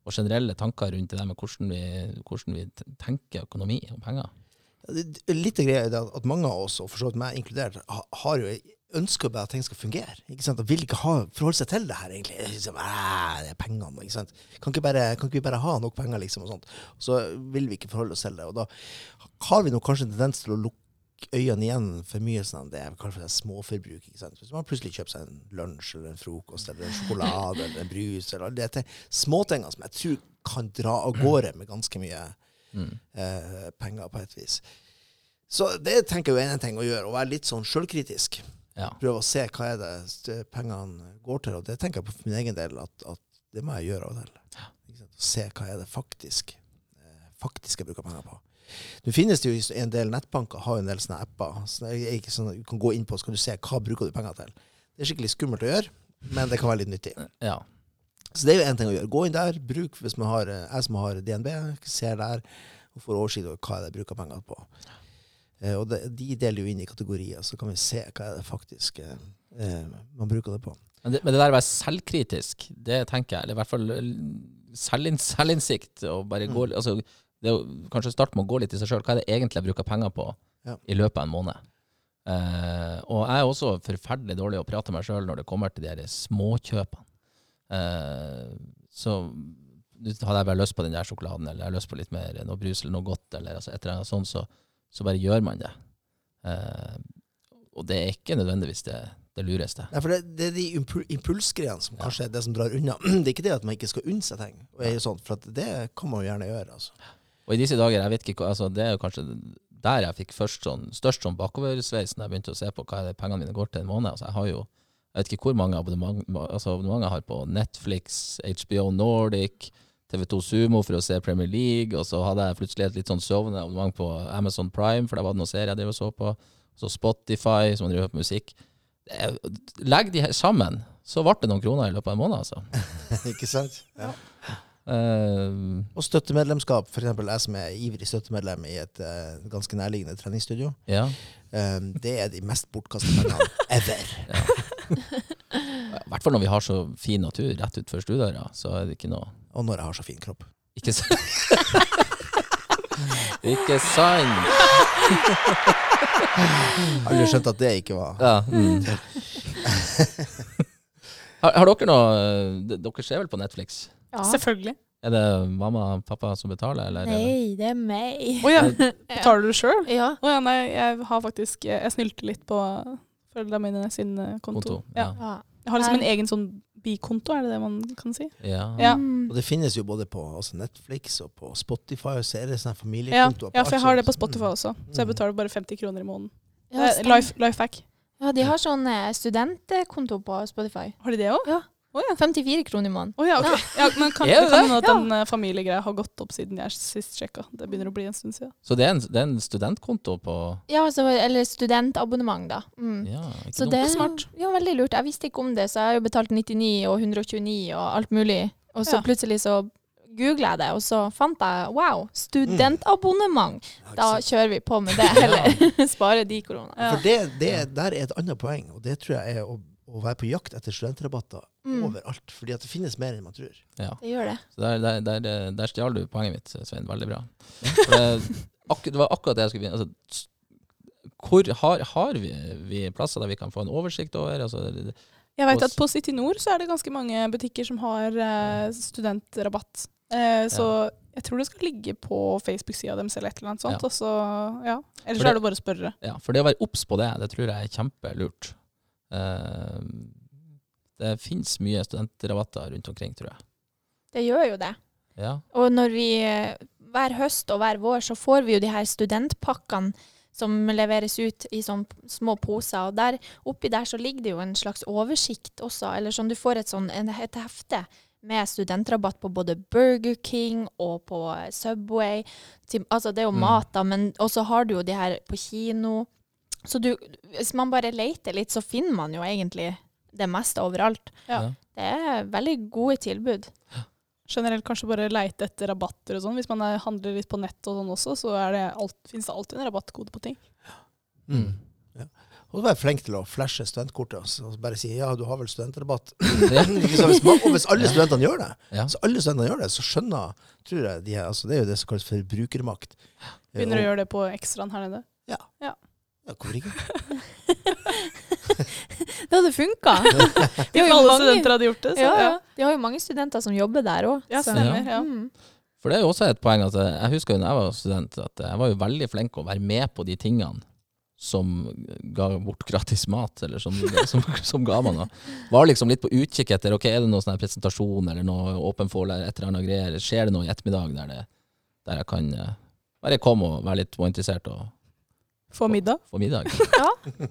[0.06, 1.82] og generelle tanker rundt det der med hvordan vi,
[2.26, 2.66] hvordan vi
[3.00, 4.30] tenker økonomi og penger.
[5.30, 7.76] Litt av greia er at mange av oss, og for så vidt meg inkludert,
[8.22, 8.54] har jo
[8.98, 10.16] ønsker bare at ting skal fungere.
[10.28, 10.58] ikke sant?
[10.60, 12.36] Og vil ikke ha, forholde seg til det her, egentlig.
[12.50, 14.32] Liksom, det er pengene, ikke sant?
[14.60, 16.66] Kan ikke, bare, kan ikke vi bare ha nok penger, liksom, og sånt?
[16.98, 17.20] Så
[17.54, 18.44] vil vi ikke forholde oss til det.
[18.50, 18.66] Og da
[19.50, 20.76] har vi nok kanskje en tendens til å lukke
[21.36, 24.06] øynene igjen for mye sånn, det er kanskje det småforbruk.
[24.08, 24.38] ikke sant?
[24.40, 27.90] Hvis man plutselig kjøper seg en lunsj eller en frokost eller en sjokolade eller en
[27.90, 32.22] brus eller alle de småtingene som jeg tror kan dra av gårde med ganske mye
[32.72, 32.92] Mm.
[33.18, 34.60] eh, penger på et vis.
[35.50, 38.38] Så det tenker jeg er en ting å gjøre, å være litt sånn sjølkritisk.
[38.78, 38.90] Ja.
[39.00, 42.28] Prøve å se hva er det pengene går til, og det tenker jeg på for
[42.28, 43.20] min egen del at, at
[43.54, 44.36] det må jeg gjøre av og til.
[45.20, 46.54] Se hva er det faktisk,
[47.02, 48.38] eh, faktisk jeg bruker penger på.
[49.04, 51.58] Nå finnes det jo en del nettbanker har jo en del sånne apper.
[51.68, 53.56] Så det er ikke sånn at du kan gå inn på så kan du se
[53.56, 54.54] hva bruker du penger til.
[54.94, 55.92] Det er skikkelig skummelt å gjøre,
[56.36, 57.16] men det kan være litt nyttig.
[57.42, 57.58] ja.
[58.30, 59.10] Så det er jo en ting å gjøre.
[59.10, 61.48] Gå inn der, bruk hvis man har, eh, jeg som har DNB,
[61.82, 62.44] ser der
[62.94, 64.58] og får oversikt over hva jeg bruker penger på.
[65.62, 68.38] Eh, og de, de deler jo inn i kategorier, så kan vi se hva er
[68.40, 69.16] det faktisk eh,
[69.58, 69.82] eh,
[70.16, 70.72] man bruker det på.
[71.04, 73.86] Men det, men det der å være selvkritisk, det tenker jeg, eller i hvert fall
[74.76, 76.54] selvinn, selvinnsikt, og bare Mm.
[76.54, 76.94] gå, altså,
[77.40, 79.02] det er jo kanskje starte med å gå litt i seg sjøl.
[79.02, 80.26] Hva er det egentlig jeg bruker penger på
[80.68, 80.76] Ja.
[80.88, 81.56] i løpet av en måned?
[82.30, 85.72] Eh, og jeg er også forferdelig dårlig å prate med meg sjøl når det kommer
[85.72, 87.04] til de her småkjøpene.
[87.70, 88.52] Eh,
[88.92, 89.14] så
[90.24, 92.36] hadde jeg bare lyst på den der sjokoladen, eller jeg har lyst på litt mer
[92.44, 94.44] noe brus eller noe godt, eller altså et eller annet sånt, så,
[94.90, 95.70] så bare gjør man det.
[96.46, 96.98] Eh,
[97.78, 98.98] og det er ikke nødvendigvis det,
[99.38, 99.86] det lureste.
[99.92, 102.98] Nei, for det, det er de impul impulsgreiene som kanskje er det som drar unna.
[103.22, 104.60] Det er ikke det at man ikke skal unne seg ting,
[105.02, 106.76] sånn, for at det kan man jo gjerne gjøre.
[106.76, 107.10] Altså.
[107.46, 109.24] Og i disse dager, jeg vet ikke, altså det er jo kanskje
[109.80, 113.14] der jeg fikk først sånn, størst sånn bakoversveis når jeg begynte å se på hva
[113.16, 114.12] pengene mine går til en måned.
[114.12, 114.64] Altså jeg har jo,
[115.14, 119.70] jeg vet ikke hvor mange abonnement, altså abonnement jeg har på Netflix, HBO Nordic,
[120.12, 123.22] TV2 Sumo for å se Premier League, og så hadde jeg plutselig et litt sånn
[123.22, 126.32] sovende abonnement på Amazon Prime, for det var noen serier jeg drev og så på,
[126.80, 128.54] så Spotify, som man driver på musikk.
[129.10, 129.36] Er-
[129.82, 132.60] Legg de her sammen, så ble det noen kroner i løpet av en måned, altså.
[133.32, 133.82] ikke sant?
[133.98, 134.10] Ja.
[134.90, 140.72] Uh, Og støttemedlemskap, eksempel jeg som er ivrig støttemedlem i et uh, ganske nærliggende treningsstudio.
[140.90, 141.06] ja.
[141.50, 143.46] Eh, det er de mest bortkasta pengene
[143.76, 145.39] ever.
[145.50, 148.94] I hvert fall når vi har så fin natur rett utenfor stuedøra, så er det
[148.98, 149.26] ikke noe
[149.58, 150.44] Og når jeg har så fin kropp.
[150.78, 151.18] Ikke sant?
[153.54, 154.38] ikke sant?
[157.10, 158.36] Aldri skjønt at det ikke var Ja.
[158.46, 158.84] Mm.
[161.42, 162.06] har, har dere noe
[162.76, 163.88] Dere ser vel på Netflix?
[164.14, 164.22] Ja.
[164.26, 164.74] Selvfølgelig.
[165.00, 165.20] Er det
[165.56, 167.06] mamma og pappa som betaler, eller?
[167.08, 168.20] er Nei, det er meg.
[168.44, 168.62] Å ja.
[169.08, 169.86] Betaler du sjøl?
[169.88, 170.10] Ja.
[170.20, 172.58] Oh, ja, nei, jeg har faktisk Jeg snylte litt på
[173.32, 174.60] foreldrene mine sin eh, konto.
[174.60, 175.12] Konto, Ja.
[175.20, 175.36] ja.
[175.64, 176.44] Jeg har liksom en egen sånn
[176.82, 178.24] bikonto, er det det man kan si?
[178.42, 178.74] Ja.
[178.80, 178.94] Ja.
[178.96, 179.28] Mm.
[179.30, 182.56] Og det finnes jo både på altså Netflix og på Spotify, og så er det
[182.62, 183.50] sånne Ja, familiekontoer.
[183.54, 185.12] ja, for jeg har det på Spotify også, så jeg Mm.
[185.12, 186.30] betaler bare 50 kroner i måneden.
[186.72, 187.16] Ja, stemmer.
[187.16, 187.82] life, life hack.
[188.20, 190.92] ja, de har sånn eh, studentkonto på Spotify.
[191.04, 191.46] Har de det òg?
[191.46, 191.60] Ja.
[191.90, 192.14] Å ja.
[192.18, 193.14] 54 kroner i måneden.
[193.18, 193.58] Oh, ja, okay.
[193.78, 196.70] Ja, men kan, det kan hende at den uh, familiegreia har gått opp siden jeg
[196.76, 197.42] sist sjekka.
[197.50, 198.52] Det begynner å bli en stund siden.
[198.62, 200.36] Så det er, en, det er en studentkonto på
[200.70, 202.60] Ja, så, eller studentabonnement, da.
[202.78, 203.02] Mm.
[203.10, 203.72] Ja, ikke Så noe.
[203.74, 204.26] det er smart.
[204.38, 204.94] Ja, veldig lurt.
[204.94, 208.14] Jeg visste ikke om det, så jeg har jo betalt 99 og 129 og alt
[208.14, 208.40] mulig.
[208.78, 209.02] Og så Ja.
[209.02, 209.58] plutselig så
[210.18, 213.62] googla jeg det, og så fant jeg wow, studentabonnement.
[213.90, 213.94] Mm.
[213.96, 215.54] Da kjører vi på med det heller.
[215.94, 216.74] Spare de koronene.
[216.76, 216.90] Ja.
[216.94, 219.58] For det, det der er et annet poeng, og det tror jeg er å,
[219.90, 221.82] å være på jakt etter studentrabatter Mm.
[221.90, 222.30] overalt.
[222.32, 223.52] Fordi at det finnes mer enn man tror.
[223.78, 223.90] Ja.
[224.00, 224.36] Det gjør det.
[224.54, 226.86] Så der, der, der, der stjal du poenget mitt, Svein.
[226.88, 227.18] Veldig bra.
[227.84, 230.26] For det, det var akkurat det jeg skulle begynne altså,
[231.20, 232.30] Hvor har, har vi,
[232.70, 234.40] vi plasser der vi kan få en oversikt over?
[234.46, 234.94] Altså, det-
[235.38, 238.70] Jeg vet at på City Nord så er det ganske mange butikker som har eh,
[238.72, 239.86] studentrabatt.
[240.12, 243.80] Eh, så jeg tror det skal ligge på Facebook-sida deres eller et eller annet sånt.
[243.80, 243.84] Ja.
[243.84, 244.10] Og så,
[244.64, 244.78] ja.
[245.06, 245.92] Ellers det- er det bare å spørre.
[246.02, 248.54] ja, for det å være obs på det, det tror jeg er kjempelurt.
[249.10, 249.78] Eh,
[251.00, 253.46] det finnes mye studentrabatter rundt omkring, tror jeg.
[254.12, 254.74] Det gjør jo det.
[255.20, 255.34] Ja.
[255.56, 256.56] Og når vi eh,
[256.92, 259.92] hver høst og hver vår så får vi jo de her studentpakkene
[260.32, 262.90] som leveres ut i sånn små poser.
[262.90, 266.36] Og der, oppi der så ligger det jo en slags oversikt også, eller sånn du
[266.38, 267.84] får et sånn et hefte
[268.22, 271.18] med studentrabatt på både Burger King og på
[271.56, 272.22] Subway.
[272.68, 273.40] Til, altså det er jo Mm.
[273.40, 276.06] mat, da, men også har du jo de her på kino.
[276.64, 276.90] Så du,
[277.36, 279.70] hvis man bare leter litt, så finner man jo egentlig
[280.12, 281.12] det meste overalt.
[281.28, 281.42] Ja.
[281.46, 281.54] Ja.
[281.80, 283.46] Det er veldig gode tilbud.
[284.30, 286.36] Generelt kanskje bare leite etter rabatter og sånn.
[286.38, 289.34] Hvis man er, handler litt på nett og sånn også, så det alt, finnes det
[289.34, 290.36] alltid en rabattkode på ting.
[291.30, 291.48] Mm.
[292.50, 295.38] Og så være flink til å flashe studentkortet altså, og bare si ja, du har
[295.38, 296.14] vel studentrabatt.
[296.50, 296.64] Ja.
[296.66, 298.86] Hvis, man, og hvis alle studentene gjør det, Ja.
[298.90, 300.32] så alle studentene gjør det, så skjønner
[300.66, 302.96] tror jeg de her, altså, Det er jo det som kalles for brukermakt.
[303.54, 305.02] Begynner Og- å gjøre det på ekstraen her nede.
[305.30, 305.38] Ja.
[305.62, 305.74] Ja,
[306.36, 306.70] hvorfor ikke?
[309.30, 309.94] det hadde funka.
[310.74, 312.28] Hvis alle studenter hadde gjort det, så ja, ja.
[312.28, 312.56] ja.
[312.56, 314.26] De har jo mange studenter som jobber der òg.
[314.32, 315.00] Ja, stemmer, ja.
[315.04, 315.28] Mm.
[315.80, 317.76] For det er jo også et poeng at jeg jeg husker jo da jeg var
[317.76, 320.66] student, at jeg var jo veldig flink å være med på de tingene
[321.20, 321.48] som
[322.16, 323.76] ga bort gratis mat, eller som,
[324.10, 325.08] som, som ga meg noe.
[325.52, 328.88] Var liksom litt på utkikk etter ok, er det noen sånn presentasjon eller noe åpen
[328.92, 329.98] forelære, et eller annet greier.
[330.00, 331.24] Skjer det noe i ettermiddag der, det,
[331.88, 332.54] der jeg kan eh,
[333.04, 334.64] bare komme og være litt interessert og
[335.52, 335.98] Få middag.
[336.10, 336.46] få middag?
[336.80, 337.28] Ja.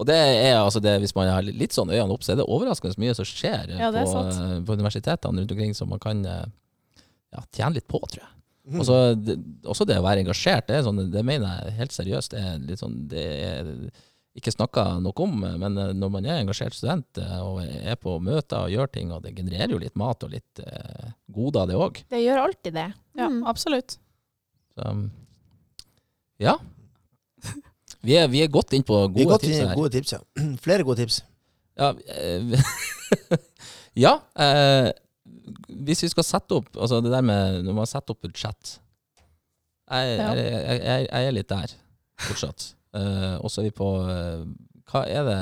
[0.00, 2.46] Og det er altså det, hvis man har litt sånn øynene opp, så er det
[2.48, 6.22] overraskende mye som skjer eh, Ja, på, eh, på universitetene rundt omkring som man kan
[6.24, 6.46] eh,
[7.34, 8.30] ja, tjene litt på, tror jeg.
[8.70, 8.78] Mm.
[8.80, 9.34] Også, det,
[9.68, 12.32] også det å være engasjert, det, er sånn, det mener jeg helt seriøst.
[12.32, 13.68] Det er, litt sånn, det er
[14.40, 18.72] ikke snakka nok om, men når man er engasjert student og er på møter og
[18.72, 22.00] gjør ting, og det genererer jo litt mat og litt eh, goder, det òg.
[22.14, 22.88] Det gjør alltid det.
[23.20, 23.42] Ja, Mm.
[23.52, 23.98] absolutt.
[26.40, 26.54] Ja.
[28.06, 30.20] Vi er, vi er godt innpå gode godt tips inn gode tips, ja.
[30.64, 31.20] Flere gode tips.
[31.80, 32.56] Ja, eh,
[34.04, 34.88] ja eh,
[35.84, 40.16] hvis vi skal sette opp Altså det der med når man setter opp budsjett Jeg,
[40.18, 40.32] Ja.
[40.34, 41.72] jeg, jeg, jeg, er litt der
[42.20, 42.66] fortsatt.
[42.94, 44.42] Eh, og så er vi på eh,
[44.90, 45.38] Hva er det,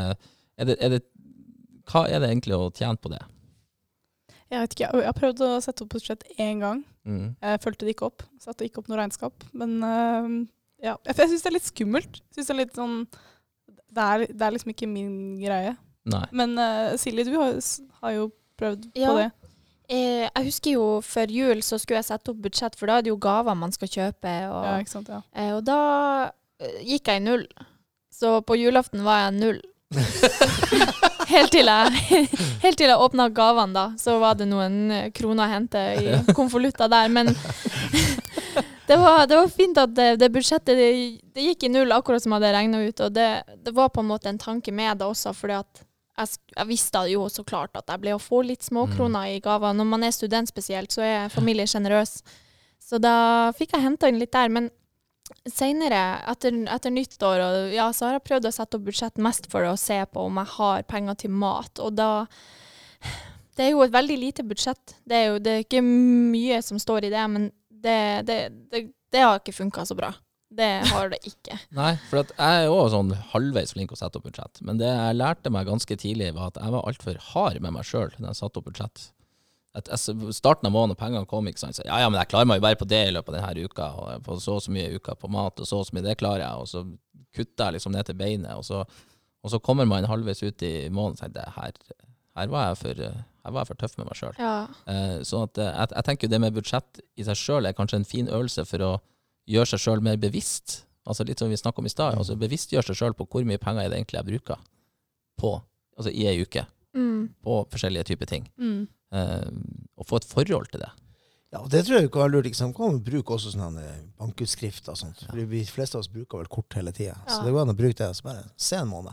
[0.61, 1.01] er det, er det
[1.91, 3.23] Hva er det egentlig å tjene på det?
[4.49, 6.79] Jeg vet ikke, jeg har prøvd å sette opp budsjett én gang.
[7.05, 7.35] Mm.
[7.37, 8.23] Jeg fulgte det ikke opp.
[8.41, 9.45] Satte ikke opp noe regnskap.
[9.53, 10.37] Men øh,
[10.83, 12.21] ja, jeg, syns det er litt skummelt.
[12.35, 13.01] Synes det er litt sånn
[13.89, 15.73] det er, det er liksom ikke min greie.
[16.09, 16.25] Nei.
[16.37, 17.57] Men uh, Silje, du har,
[18.03, 18.29] har jo
[18.61, 19.09] prøvd Ja.
[19.11, 19.29] på det.
[19.89, 23.07] Eh, jeg husker jo før jul så skulle jeg sette opp budsjett, for da er
[23.07, 24.33] det jo gaver man skal kjøpe.
[24.53, 25.09] Og, Ja, ikke sant?
[25.09, 25.23] Ja.
[25.33, 25.79] eh, og da
[26.61, 27.47] eh, gikk jeg i null.
[28.13, 29.61] Så på julaften var jeg null.
[31.33, 32.27] helt til jeg,
[32.65, 33.87] helt til jeg åpna gavene, da.
[33.97, 37.09] Så var det noen kroner å hente i konvolutter der.
[37.09, 37.33] Men
[38.89, 40.93] det var, det var fint at det, det budsjettet det,
[41.37, 43.03] det gikk i null, akkurat som jeg hadde regna ut.
[43.05, 43.29] Og det,
[43.67, 45.83] det var på en måte en tanke med det også, fordi at
[46.19, 49.77] jeg, jeg visste jo så klart at jeg ble å få litt småkroner i gaver.
[49.77, 52.23] Når man er student spesielt, så er familie sjenerøs.
[52.81, 54.49] Så da fikk jeg henta inn litt der.
[54.49, 54.71] Men
[55.45, 59.51] seinere, etter, etter nyttår, og, ja, så har jeg prøvd å sette opp budsjett mest
[59.53, 61.85] for å se på om jeg har penger til mat.
[61.85, 62.11] Og da
[63.59, 64.97] Det er jo et veldig lite budsjett.
[65.05, 67.51] Det er jo det er ikke mye som står i det, men
[67.85, 68.39] det, det,
[68.73, 70.13] det, det har ikke funka så bra.
[70.49, 71.59] Det har det ikke.
[71.79, 74.63] Nei, for jeg er òg sånn halvveis flink å sette opp budsjett.
[74.65, 77.89] Men det jeg lærte meg ganske tidlig, var at jeg var altfor hard med meg
[77.89, 79.11] sjøl når jeg satte opp budsjett.
[79.77, 81.77] At jeg, starten av måneden, pengene kom, ikke sant.
[81.77, 83.69] Så, ja, ja, men jeg klarer meg jo bare på det i løpet av denne
[83.69, 83.91] uka.
[84.01, 86.17] Og på så og så mye uker på mat, og så og så mye, det
[86.23, 86.65] klarer jeg.
[86.65, 86.85] Og så
[87.37, 88.55] kutter jeg liksom ned til beinet.
[88.57, 88.83] Og så,
[89.45, 91.77] og så kommer man halvveis ut i måneden og tenker her,
[92.41, 93.05] her, var jeg for,
[93.49, 94.37] her var jeg for tøff med meg sjøl.
[94.39, 94.55] Ja.
[94.93, 97.77] Eh, sånn at eh, jeg, jeg tenker jo det med budsjett i seg sjøl er
[97.79, 98.93] kanskje en fin øvelse for å
[99.49, 100.83] gjøre seg sjøl mer bevisst.
[101.09, 102.19] Altså Litt som vi snakka om i stad.
[102.21, 104.61] Altså bevisstgjøre seg sjøl på hvor mye penger er det egentlig jeg bruker
[105.41, 105.55] på,
[105.97, 106.67] altså i ei uke
[106.99, 107.29] Mm.
[107.45, 108.47] på forskjellige typer ting.
[108.59, 108.89] Mm.
[109.13, 109.51] Eh,
[110.01, 110.89] og få et forhold til det.
[111.53, 112.45] Ja, og Det tror jeg ikke er lurt.
[112.49, 112.73] Liksom.
[112.75, 113.85] Kan man bruke også sånne
[114.19, 115.21] bankutskrifter og sånt.
[115.29, 117.15] For De fleste av oss bruker vel kort hele tida.
[117.29, 118.09] Så det går an å bruke det.
[118.19, 119.13] Så bare se en måned.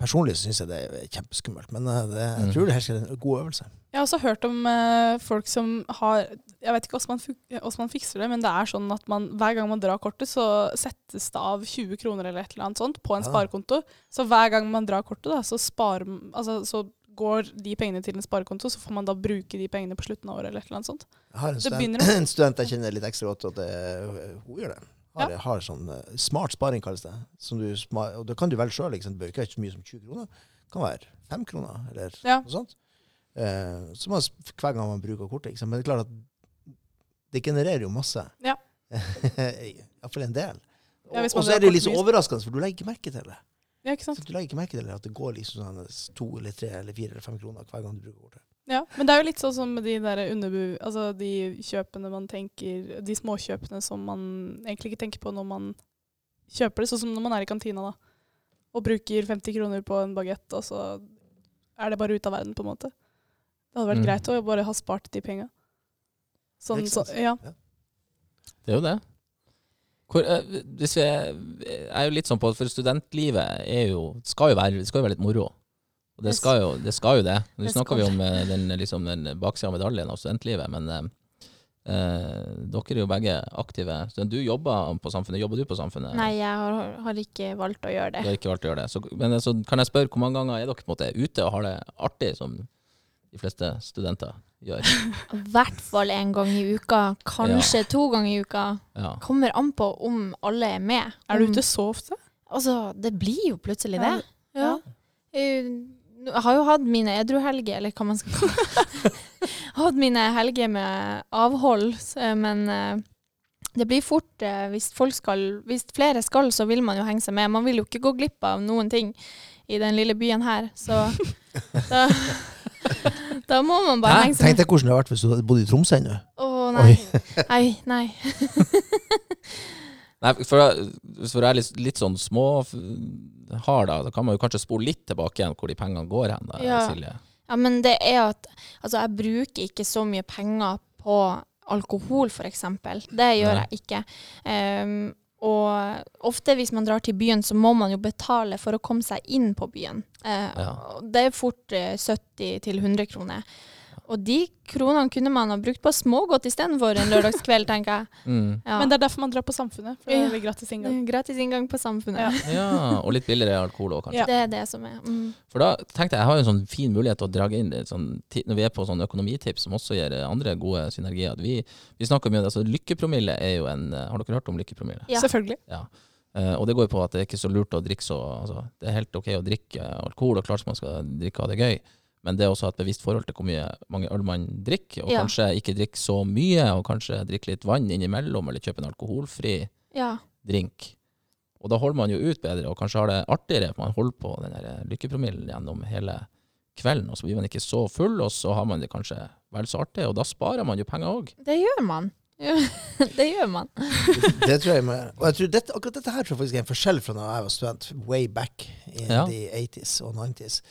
[0.00, 2.52] Personlig så syns jeg det er kjempeskummelt, men eh, det, jeg Mm.
[2.54, 3.66] tror det her er en god øvelse.
[3.92, 6.20] Jeg har også hørt om eh, folk som har
[6.62, 9.68] Jeg vet ikke hvordan man, fikser det, men det er sånn at man, hver gang
[9.68, 10.44] man drar kortet, så
[10.78, 13.28] settes det av 20 kroner eller et eller annet sånt på en Ja.
[13.28, 13.82] sparekonto.
[14.12, 16.00] Så hver gang man drar kortet, da, så, spar,
[16.32, 16.84] altså, så
[17.16, 20.30] går de pengene til en sparekonto, så får man da bruke de pengene på slutten
[20.30, 21.04] av året eller et eller annet sånt.
[21.34, 23.68] Jeg har en Det student, en student jeg kjenner litt ekstra godt, og det,
[24.46, 24.80] hun gjør det.
[25.18, 27.12] Har, har sånn eh, smart sparing, kalles det.
[27.42, 27.66] Som du,
[27.98, 28.92] og det kan du velge sjøl.
[28.94, 30.26] Det bør ikke være så mye som 20 kroner.
[30.64, 32.40] Det kan være 5 kroner, eller Ja.
[32.44, 32.76] noe sånt.
[33.34, 34.20] Eh, så man,
[34.54, 35.52] hver gang man bruker kortet.
[35.56, 35.68] Liksom.
[35.70, 36.74] Men det er klart at
[37.32, 38.22] det genererer jo masse.
[38.44, 38.54] Ja.
[39.38, 40.60] Iallfall en del.
[41.10, 41.98] Og Ja, så er det litt mye.
[41.98, 43.38] overraskende, for du legger ikke merke til det.
[43.86, 44.18] Ja, ikke sant?
[44.20, 46.68] Så du legger ikke merke til det, at det går liksom sånn to eller tre
[46.82, 48.42] eller fire eller fem kroner hver gang du bruker kortet.
[48.70, 50.76] Ja, men det er jo litt sånn som de der underbu...
[50.78, 51.30] Altså de
[51.66, 54.20] kjøpene man tenker De småkjøpene som man
[54.62, 55.70] egentlig ikke tenker på når man
[56.54, 57.92] kjøper det, sånn som når man er i kantina, da.
[58.74, 60.80] Og bruker 50 kroner på en bagett, og så
[61.80, 62.90] er det bare ute av verden, på en måte.
[63.70, 64.06] Det hadde vært Mm.
[64.06, 65.48] greit å bare ha spart de penga.
[66.60, 67.34] Sånn, så, ja.
[68.66, 68.96] Det er jo det.
[70.10, 70.42] Hvor, eh,
[70.78, 71.34] hvis vi er,
[71.94, 75.06] er jo litt sånn på at For studentlivet er jo, skal, jo være, skal jo
[75.06, 75.48] være litt moro.
[76.20, 76.92] Og det skal jo det.
[76.92, 77.38] Skal jo det.
[77.56, 80.68] Nå Det snakker skal vi om eh, den, liksom, den baksida av medaljen av studentlivet,
[80.68, 81.06] men eh,
[81.94, 83.96] eh, dere er jo begge aktive.
[84.12, 85.40] Så du jobber på Samfunnet.
[85.40, 86.12] Jobber du på Samfunnet?
[86.18, 88.26] Nei, jeg har, har ikke valgt å gjøre det.
[88.26, 88.92] Du har ikke valgt å gjøre det.
[88.92, 91.48] Så, men så kan jeg spørre, hvor mange ganger er dere på en måte ute
[91.48, 91.74] og har det
[92.10, 94.36] artig, som de fleste studenter
[94.68, 94.84] gjør?
[95.40, 98.66] I hvert fall en gang i uka, kanskje to ganger i uka.
[99.00, 99.16] Ja.
[99.24, 101.16] Kommer an på om alle er med.
[101.32, 102.20] Er du ute så ofte?
[102.50, 104.16] Altså, det blir jo plutselig det.
[104.58, 104.74] Ja.
[106.20, 109.12] Jeg har jo hatt mine edruhelger, eller hva man skal kalle det.
[109.80, 113.00] hatt mine helger med avhold, eh, men eh,
[113.78, 117.22] det blir fort eh, hvis folk skal Hvis flere skal, så vil man jo henge
[117.24, 117.52] seg med.
[117.54, 119.14] Man vil jo ikke gå glipp av noen ting
[119.70, 121.06] i den lille byen her, så
[121.92, 122.04] da,
[123.50, 124.22] da må man bare Hæ?
[124.26, 124.48] henge seg med.
[124.50, 126.18] Tenk deg hvordan det hadde vært hvis du hadde bodd i Tromsø ennå.
[126.36, 126.94] Å nei.
[127.48, 128.04] Nei, nei.
[130.20, 130.60] Nei, for,
[131.24, 135.06] for å være litt, litt sånn småhard, da, da kan man jo kanskje spole litt
[135.08, 136.80] tilbake igjen hvor de pengene går hen, da, Ja.
[136.90, 137.14] Silje.
[137.50, 138.46] Ja, men det er at
[138.78, 141.16] Altså, jeg bruker ikke så mye penger på
[141.70, 143.00] alkohol, eksempel.
[143.10, 143.64] Det gjør Nei.
[143.70, 144.00] jeg ikke.
[144.44, 144.94] Um,
[145.46, 149.02] og ofte hvis man drar til byen, så må man jo betale for å komme
[149.06, 150.02] seg inn på byen.
[150.24, 150.72] Uh, Ja.
[151.00, 153.46] Det er fort uh, 70 100 kroner.
[154.10, 154.40] Og de
[154.70, 158.06] kronene kunne man ha brukt på smågodt istedenfor en lørdagskveld, tenker jeg.
[158.30, 158.60] Mm.
[158.66, 158.76] Ja.
[158.78, 159.96] Men det er derfor man drar på Samfunnet.
[160.04, 160.28] For Ja.
[160.28, 160.98] det er gratis inngang.
[161.08, 162.20] Gratis inngang på Samfunnet.
[162.20, 162.52] Ja.
[162.52, 162.66] Ja,
[163.00, 164.20] og litt billigere alkohol òg, kanskje.
[164.20, 164.26] Ja.
[164.28, 164.98] Det er det som er.
[165.06, 165.32] Mm.
[165.50, 167.70] For da tenkte jeg jeg har jo en sånn fin mulighet til å dra inn
[167.72, 168.06] litt sånn,
[168.46, 171.32] når vi er på sånn økonomitips som også gir andre gode synergier.
[171.32, 171.56] At Vi,
[171.98, 174.58] vi snakker mye om det, altså Lykkepromille er jo en eh, Har dere hørt om
[174.60, 175.02] lykkepromille?
[175.08, 175.22] Ja.
[175.24, 175.58] Selvfølgelig.
[175.70, 178.16] Eh, og det går jo på at det er ikke så lurt å drikke så
[178.42, 181.54] altså, Det er helt ok å drikke alkohol, og klart man skal drikke og ha
[181.54, 181.80] det gøy,
[182.24, 185.04] men det er også ha et bevisst forhold til hvor mye, mange øl man drikker,
[185.04, 185.22] og Ja.
[185.22, 189.68] kanskje ikke drikke så mye, og kanskje drikke litt vann innimellom, eller kjøpe en alkoholfri
[189.94, 190.18] Ja.
[190.46, 190.96] drink.
[191.60, 194.12] Og da holder man jo ut bedre, og kanskje har det artigere, at man holder
[194.20, 196.26] på den lykkepromillen gjennom hele
[196.80, 199.66] kvelden, og så blir man ikke så full, og så har man det kanskje vel
[199.66, 201.34] så artig, og da sparer man jo penger òg.
[201.44, 202.12] Det gjør man.
[202.40, 203.68] det gjør man.
[204.48, 204.94] Det tror jeg må.
[205.20, 207.26] Og jeg tror dette, akkurat dette her tror jeg faktisk er en forskjell fra da
[207.34, 208.64] jeg var student, way back
[208.94, 209.26] in Ja.
[209.28, 210.62] the 80s og 90s.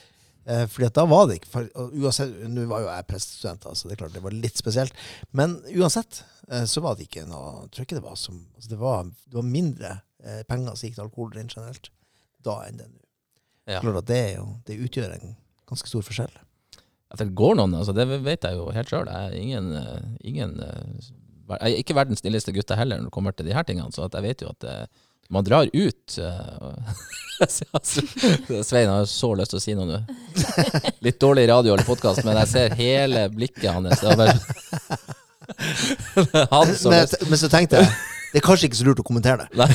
[0.50, 3.96] Eh, fordi da var det ikke for, uansett, Nå var jo jeg prestestudent, så det
[3.96, 4.96] er klart det var litt spesielt.
[5.38, 8.72] Men uansett eh, så var det ikke noe Jeg tror ikke det var som altså
[8.72, 9.92] det, var, det var mindre
[10.24, 11.92] eh, penger som gikk til alkohol rent generelt
[12.46, 13.02] da enn det nå.
[13.70, 13.82] Ja.
[13.84, 15.36] Klart at det, er jo, det utgjør en
[15.70, 16.32] ganske stor forskjell.
[17.14, 19.10] At det går noen, altså det vet jeg jo helt sjøl.
[19.10, 19.70] Jeg er ingen,
[20.26, 21.12] ingen eh,
[21.60, 24.08] Jeg er ikke verdens snilleste gutte heller når det kommer til de her tingene, så
[24.08, 26.70] at jeg vet jo at eh, man drar ut eh,
[28.64, 30.00] Svein har så lyst til å si noe nå.
[31.06, 34.04] Litt dårlig radio eller podkast, men jeg ser hele blikket hans.
[36.52, 37.88] Han så Men, men så tenkte jeg
[38.30, 39.66] det er kanskje ikke så lurt å kommentere det.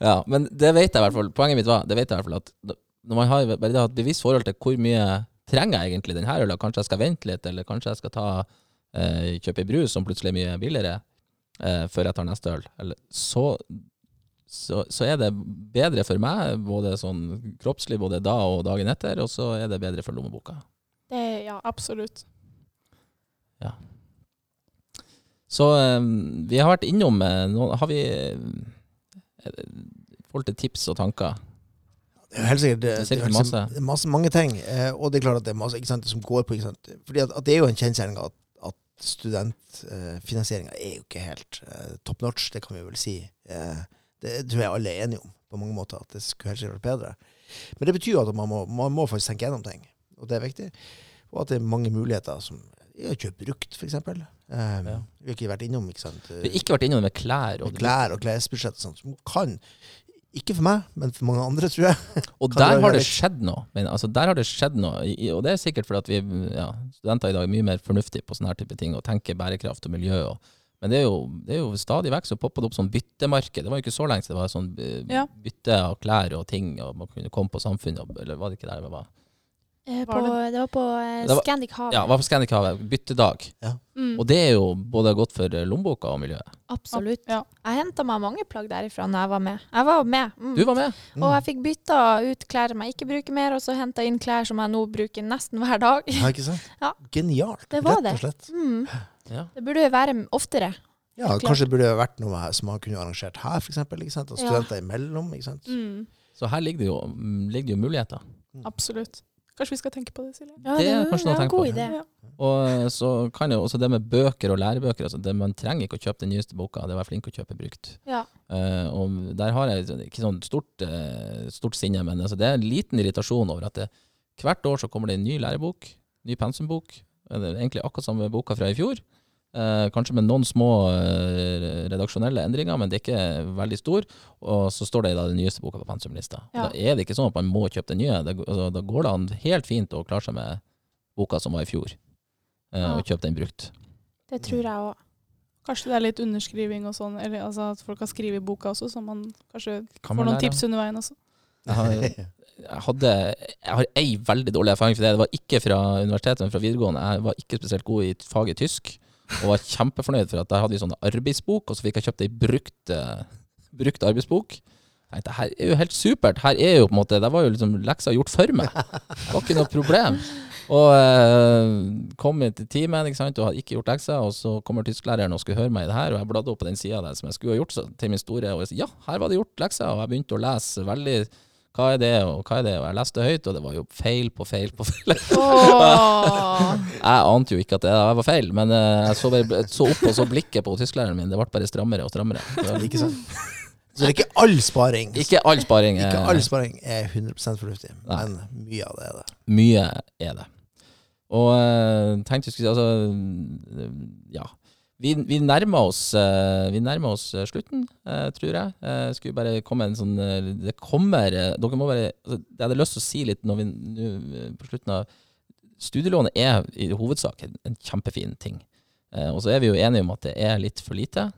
[0.00, 1.28] Ja, men det vet jeg i hvert fall.
[1.36, 3.82] Poenget mitt var det vet jeg i hvert fall at når man har bare det
[3.82, 5.04] et bevisst forhold til hvor mye
[5.50, 8.14] trenger jeg egentlig den her ølen, kanskje jeg skal vente litt, eller kanskje jeg skal
[8.14, 10.94] ta eh, kjøpe brus som plutselig er mye billigere
[11.62, 13.44] eh, før jeg tar neste øl, eller, så,
[14.50, 15.30] så, så er det
[15.74, 17.22] bedre for meg, både sånn
[17.62, 20.58] kroppslig både da og dagen etter, og så er det bedre for lommeboka.
[21.10, 22.24] Det, ja, absolutt.
[23.60, 23.74] Ja.
[25.50, 26.00] Så eh,
[26.50, 28.38] vi har vært innom eh, noen Har vi eh,
[29.42, 31.38] i forhold til tips og tanker?
[32.30, 33.80] Det er jo helt sikkert, det, Det er sikkert det er helt sikkert masse.
[33.88, 34.52] masse, mange ting.
[34.62, 36.68] Eh, og det er klart at det er masse ikke sant, som går på ikke
[36.68, 36.90] sant?
[37.06, 38.36] Fordi at, at det er jo en kjensgjerning at
[39.04, 43.16] studentfinansieringa er jo ikke helt eh, top notch, det kan vi vel si.
[43.48, 43.82] Eh,
[44.20, 46.84] det tror jeg alle er enige om på mange måter, at det skulle helst vært
[46.84, 47.14] bedre.
[47.78, 49.82] Men det betyr jo at man må, man må faktisk tenke gjennom ting,
[50.20, 50.68] og det er viktig.
[51.32, 52.60] Og at det er mange muligheter som
[53.00, 54.20] ja, kjøpe brukt, for eksempel.
[54.50, 54.98] Eh, Ja.
[55.20, 56.26] Vi har ikke vært innom ikke sant?
[56.30, 57.62] Vi har ikke vært innom med klær.
[57.64, 58.94] Og, med klær og klesbudsjett som
[59.28, 59.58] kan
[60.36, 62.22] ikke for meg, men for mange andre, tror jeg.
[62.42, 63.64] og der har det skjedd noe.
[63.74, 65.02] Men, altså, der har det skjedd noe.
[65.34, 66.68] Og det er sikkert fordi at vi ja,
[67.00, 69.88] studenter i dag er mye mer fornuftige på sånne her type ting og tenker bærekraft
[69.88, 70.20] og miljø.
[70.30, 72.92] Og, men det er, jo, det er jo stadig vekk så popper det opp sånn
[72.94, 73.64] byttemarked.
[73.66, 76.46] Det var jo ikke så lenge siden det var sånn eh, bytte av klær og
[76.52, 79.10] ting, og man kunne komme på Samfunnet, eller var det ikke der det var?
[79.90, 81.94] Eh, Var på, det- det var på eh, Scandic Havet.
[81.96, 82.82] Ja, det var på Scandic Havet.
[82.90, 83.46] Byttedag.
[83.96, 84.12] Mm.
[84.20, 86.46] Og det er jo både godt for eh, lommeboka og miljøet.
[86.70, 87.24] Absolutt.
[87.28, 87.40] Ja.
[87.66, 89.58] Jeg henta meg mange plagg derifra når jeg var med.
[89.74, 90.32] Jeg var med.
[90.38, 90.54] Mm.
[90.56, 91.00] Du var med.
[91.18, 91.98] Og jeg fikk bytta
[92.30, 94.84] ut klær som jeg ikke bruker mer, og så henta inn klær som jeg nå
[94.94, 96.02] bruker nesten hver dag.
[96.06, 96.70] Ja, ikke sant?
[96.84, 96.92] Ja.
[97.10, 98.48] Genialt, Det var rett og slett.
[98.54, 98.86] Mm.
[99.30, 99.44] Ja.
[99.54, 100.70] Det burde være oftere.
[101.18, 101.42] Ja, Klart.
[101.50, 104.30] kanskje det burde vært noe som man kunne arrangert her, for eksempel, ikke sant?
[104.30, 104.46] Og Ja.
[104.46, 105.34] studenter imellom.
[105.34, 105.66] Ikke sant?
[105.66, 106.06] Mm.
[106.38, 108.20] Så her ligger det jo, mm, ligger det jo muligheter.
[108.64, 109.20] Absolutt.
[109.58, 110.54] Kanskje vi skal tenke på det, Silje?
[110.64, 111.64] Ja, Det er kanskje noe å en tenke på.
[111.68, 111.86] idé.
[112.40, 115.98] Og så kan jo også det med bøker og lærebøker, altså det, man trenger ikke
[115.98, 117.98] å kjøpe den nyeste boka, det er å være flink å kjøpe brukt.
[118.08, 118.22] Ja.
[118.48, 122.56] Uh, og der har jeg ikke sånn stort, eh, stort sinne, men altså det er
[122.56, 123.88] en liten irritasjon over at det,
[124.40, 125.90] hvert år så kommer det en ny lærebok,
[126.24, 128.98] ny pensumbok, det er egentlig akkurat samme boka fra i fjor,
[129.54, 134.06] eh, kanskje med noen små eh, redaksjonelle endringer, men det er ikke veldig stor,
[134.42, 136.42] og så står det i den nyeste boka på pensumlista.
[136.54, 136.68] Ja.
[136.68, 139.02] Da er det ikke sånn at man må kjøpe den nye, det, altså, da går
[139.08, 140.60] det an helt fint å klare seg med
[141.18, 141.92] boka som var i fjor,
[142.72, 142.94] eh, Ja.
[142.96, 143.70] og kjøpe den brukt.
[144.30, 144.94] Det tror jeg òg.
[145.66, 148.88] Kanskje det er litt underskriving og sånn, eller altså at folk har skrevet boka også,
[148.88, 150.40] så man kanskje Kan får noen lære?
[150.48, 151.14] tips under veien også.
[151.66, 155.10] Jeg har, jeg hadde Jeg har ei veldig dårlig erfaring for det.
[155.12, 157.00] Det var ikke fra universitetet, men fra videregående.
[157.12, 158.98] Jeg var ikke spesielt god i faget tysk,
[159.40, 162.26] og var kjempefornøyd for at jeg hadde en sånn arbeidsbok, og så fikk jeg kjøpt
[162.26, 163.24] ei brukt, eh,
[163.80, 164.60] brukt arbeidsbok.
[165.10, 166.38] Jeg tenkte, her er jo helt supert.
[166.44, 168.70] Her er jo på en måte Det var jo liksom leksa gjort for meg.
[168.70, 170.20] Det var ikke noe problem.
[170.70, 171.72] Og eh,
[172.20, 175.42] kom til timen ikke sant, og hadde ikke gjort leksa, og så kommer tysklæreren og
[175.42, 177.26] skulle høre meg i det her, og jeg bladde opp på den sida der som
[177.26, 179.40] jeg skulle ha gjort så, til min store, og jeg sa ja, her var det
[179.40, 181.16] gjort leksa, og jeg begynte å lese veldig
[181.76, 183.84] hva er det, og hva er det, og jeg leste høyt, og det var jo
[183.94, 185.14] feil på feil på feil.
[185.40, 186.74] Oh.
[187.00, 190.02] Jeg ante jo ikke at det var feil, men eh, jeg så, bare, så opp,
[190.04, 192.42] og så blikket på tysklæreren min, det ble bare strammere og strammere.
[192.60, 193.16] Det Ikke sant?
[193.94, 195.14] Så det er ikke all sparing.
[195.18, 195.98] Ikke all sparing.
[195.98, 198.20] er, Ikke eh, all sparing er 100 fornuftig, Nei.
[198.28, 199.36] men mye av det er det.
[199.60, 199.86] Mye
[200.28, 200.46] er det.
[201.40, 202.86] Og eh, tenkte jeg skulle si Altså,
[204.34, 204.46] ja.
[205.00, 209.14] Vi, vi nærmer oss, eh, vi nærmer oss eh, slutten, eh, tror jeg.
[209.16, 210.12] Skulle bare komme en sånn
[210.60, 213.66] Det kommer Dere må bare altså, Jeg hadde lyst til å si litt når vi
[214.60, 215.18] på slutten av
[215.80, 218.58] Studielånet er i hovedsak en, kjempefin ting.
[219.32, 221.30] Og så er vi jo enige om at det er litt for lite.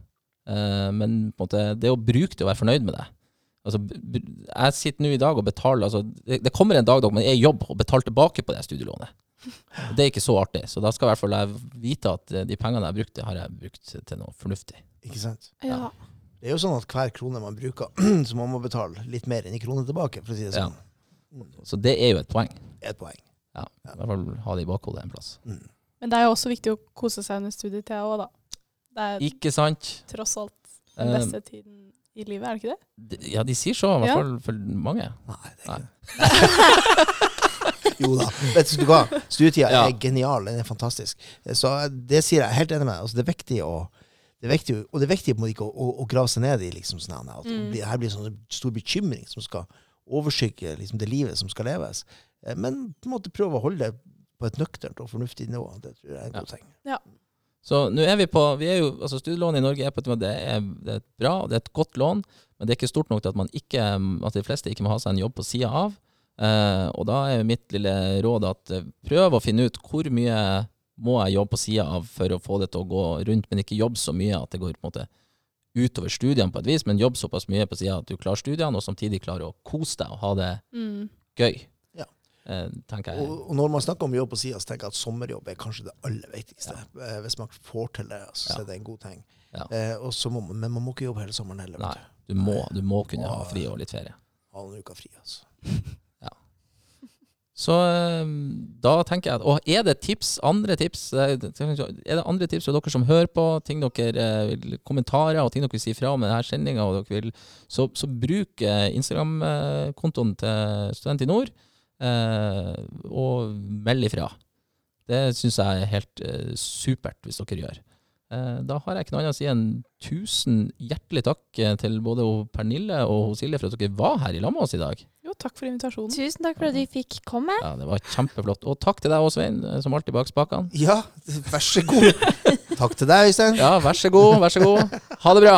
[0.98, 3.04] Men måte, det å bruke det og være fornøyd med det
[3.62, 7.12] Altså, jeg sitter nå i dag og betaler altså, det, det kommer en dag da
[7.14, 9.14] man er i jobb og betaler tilbake på det studielånet.
[9.96, 10.62] Det er ikke så artig.
[10.70, 11.48] Så da skal i hvert fall jeg
[11.82, 14.78] vite at eh, de pengene jeg brukte, har jeg brukt til noe fornuftig.
[15.08, 15.50] Ikke sant?
[15.66, 15.90] Ja.
[16.42, 17.90] Det er jo sånn at hver krone man bruker,
[18.28, 20.74] så man må betale litt mer enn i kroner tilbake, for å si det sånn.
[20.74, 21.44] Ja.
[21.66, 22.50] Så det er jo et poeng.
[22.82, 23.18] Et poeng.
[23.56, 25.34] Ja, I hvert fall ha det i bakhodet en plass.
[25.48, 25.62] Mm.
[26.02, 28.28] Men det er jo også viktig å kose seg under studietida òg, da.
[28.92, 29.92] Det er Ikke sant?
[30.10, 30.52] tross alt
[30.98, 31.78] den beste beste tiden
[32.12, 32.82] i livet, er det ikke det?
[33.14, 34.16] De- Ja, de sier så, i hvert Ja.
[34.18, 34.52] fall for
[34.88, 35.06] mange.
[35.30, 37.30] Nei, det er ikke
[38.02, 38.26] Jo da.
[38.54, 39.02] Vet du hva?
[39.28, 39.86] Studietida Ja.
[39.88, 40.44] er genial.
[40.46, 41.16] Den er fantastisk.
[41.54, 43.02] Så det sier jeg helt enig med deg.
[43.02, 43.74] Altså, det er viktig å
[44.42, 46.70] det er viktig, og det er viktig ikke å, å, å grave seg ned i
[46.74, 47.70] liksom, sånn at Mm.
[47.70, 49.66] blir- her blir det sånn stor bekymring som skal
[50.10, 52.04] overskygge liksom, det livet som skal leves.
[52.46, 53.92] Eh, Men på en måte prøve å holde det
[54.40, 55.68] på et nøkternt og fornuftig nivå.
[55.80, 56.64] Det tror jeg er en god ting.
[56.84, 56.98] Ja,
[57.62, 60.08] Så nå er vi på vi er jo, altså Studielånet i Norge er på et
[60.10, 62.24] måte, det er, det er bra, det er et godt lån,
[62.58, 63.78] men det er ikke stort nok til at, man ikke,
[64.26, 65.94] at de fleste ikke må ha seg en jobb på sida av.
[66.42, 67.92] Eh, og da er mitt lille
[68.24, 70.38] råd at eh, prøv å finne ut hvor mye
[71.02, 73.62] må jeg jobbe på sida av for å få det til å gå rundt, men
[73.62, 75.06] ikke jobbe så mye at det går på en måte
[75.74, 78.76] utover studiene på et vis, men jobb såpass mye på sida at du klarer studiene,
[78.76, 81.08] og samtidig klarer å kose deg og ha det Mm.
[81.38, 81.62] gøy.
[81.96, 82.04] Ja.
[82.44, 83.22] Eh, tenker jeg.
[83.24, 85.54] Og, og når man snakker om jobb på sida, så tenker jeg at sommerjobb er
[85.62, 86.76] kanskje det aller viktigste.
[87.00, 88.60] Eh, Hvis man får til det, så Ja.
[88.60, 89.24] er det en god ting.
[89.54, 89.64] Ja.
[89.70, 91.78] Eh, og så må man, men man må ikke jobbe hele sommeren heller.
[91.78, 91.96] Nei,
[92.28, 92.34] du.
[92.34, 94.12] du må, du må kunne ha fri og litt ferie.
[94.52, 95.44] Ha noen uker fri, altså.
[97.62, 98.30] Så eh,
[98.82, 102.66] da tenker jeg at Og er det tips, andre tips eh, Er det andre tips
[102.66, 105.94] fra dere som hører på, ting dere eh, vil kommentarer og ting dere vil si
[105.96, 106.88] fra om denne sendinga,
[107.70, 111.52] så, så bruk eh, Instagram-kontoen til Student i Nord,
[112.02, 112.74] eh,
[113.10, 113.54] og
[113.86, 114.30] meld ifra.
[115.08, 117.80] Det syns jeg er helt eh, supert hvis dere gjør.
[118.32, 119.66] Eh, da har jeg ikke noe annet å si enn
[120.02, 124.54] tusen hjertelig takk til både Pernille og Silje for at dere var her i lag
[124.54, 125.06] med oss i dag.
[125.32, 126.12] Jo, takk for invitasjonen.
[126.12, 127.54] Tusen takk for at vi fikk komme.
[127.62, 128.66] Ja, det var kjempeflott.
[128.68, 130.68] Og takk til deg òg, Svein, som alltid bak spakene.
[130.76, 130.98] Ja,
[131.48, 132.12] vær så god.
[132.76, 133.56] Takk til deg, Øystein.
[133.56, 134.92] Ja, vær så god, vær så god.
[135.24, 135.56] Ha det bra.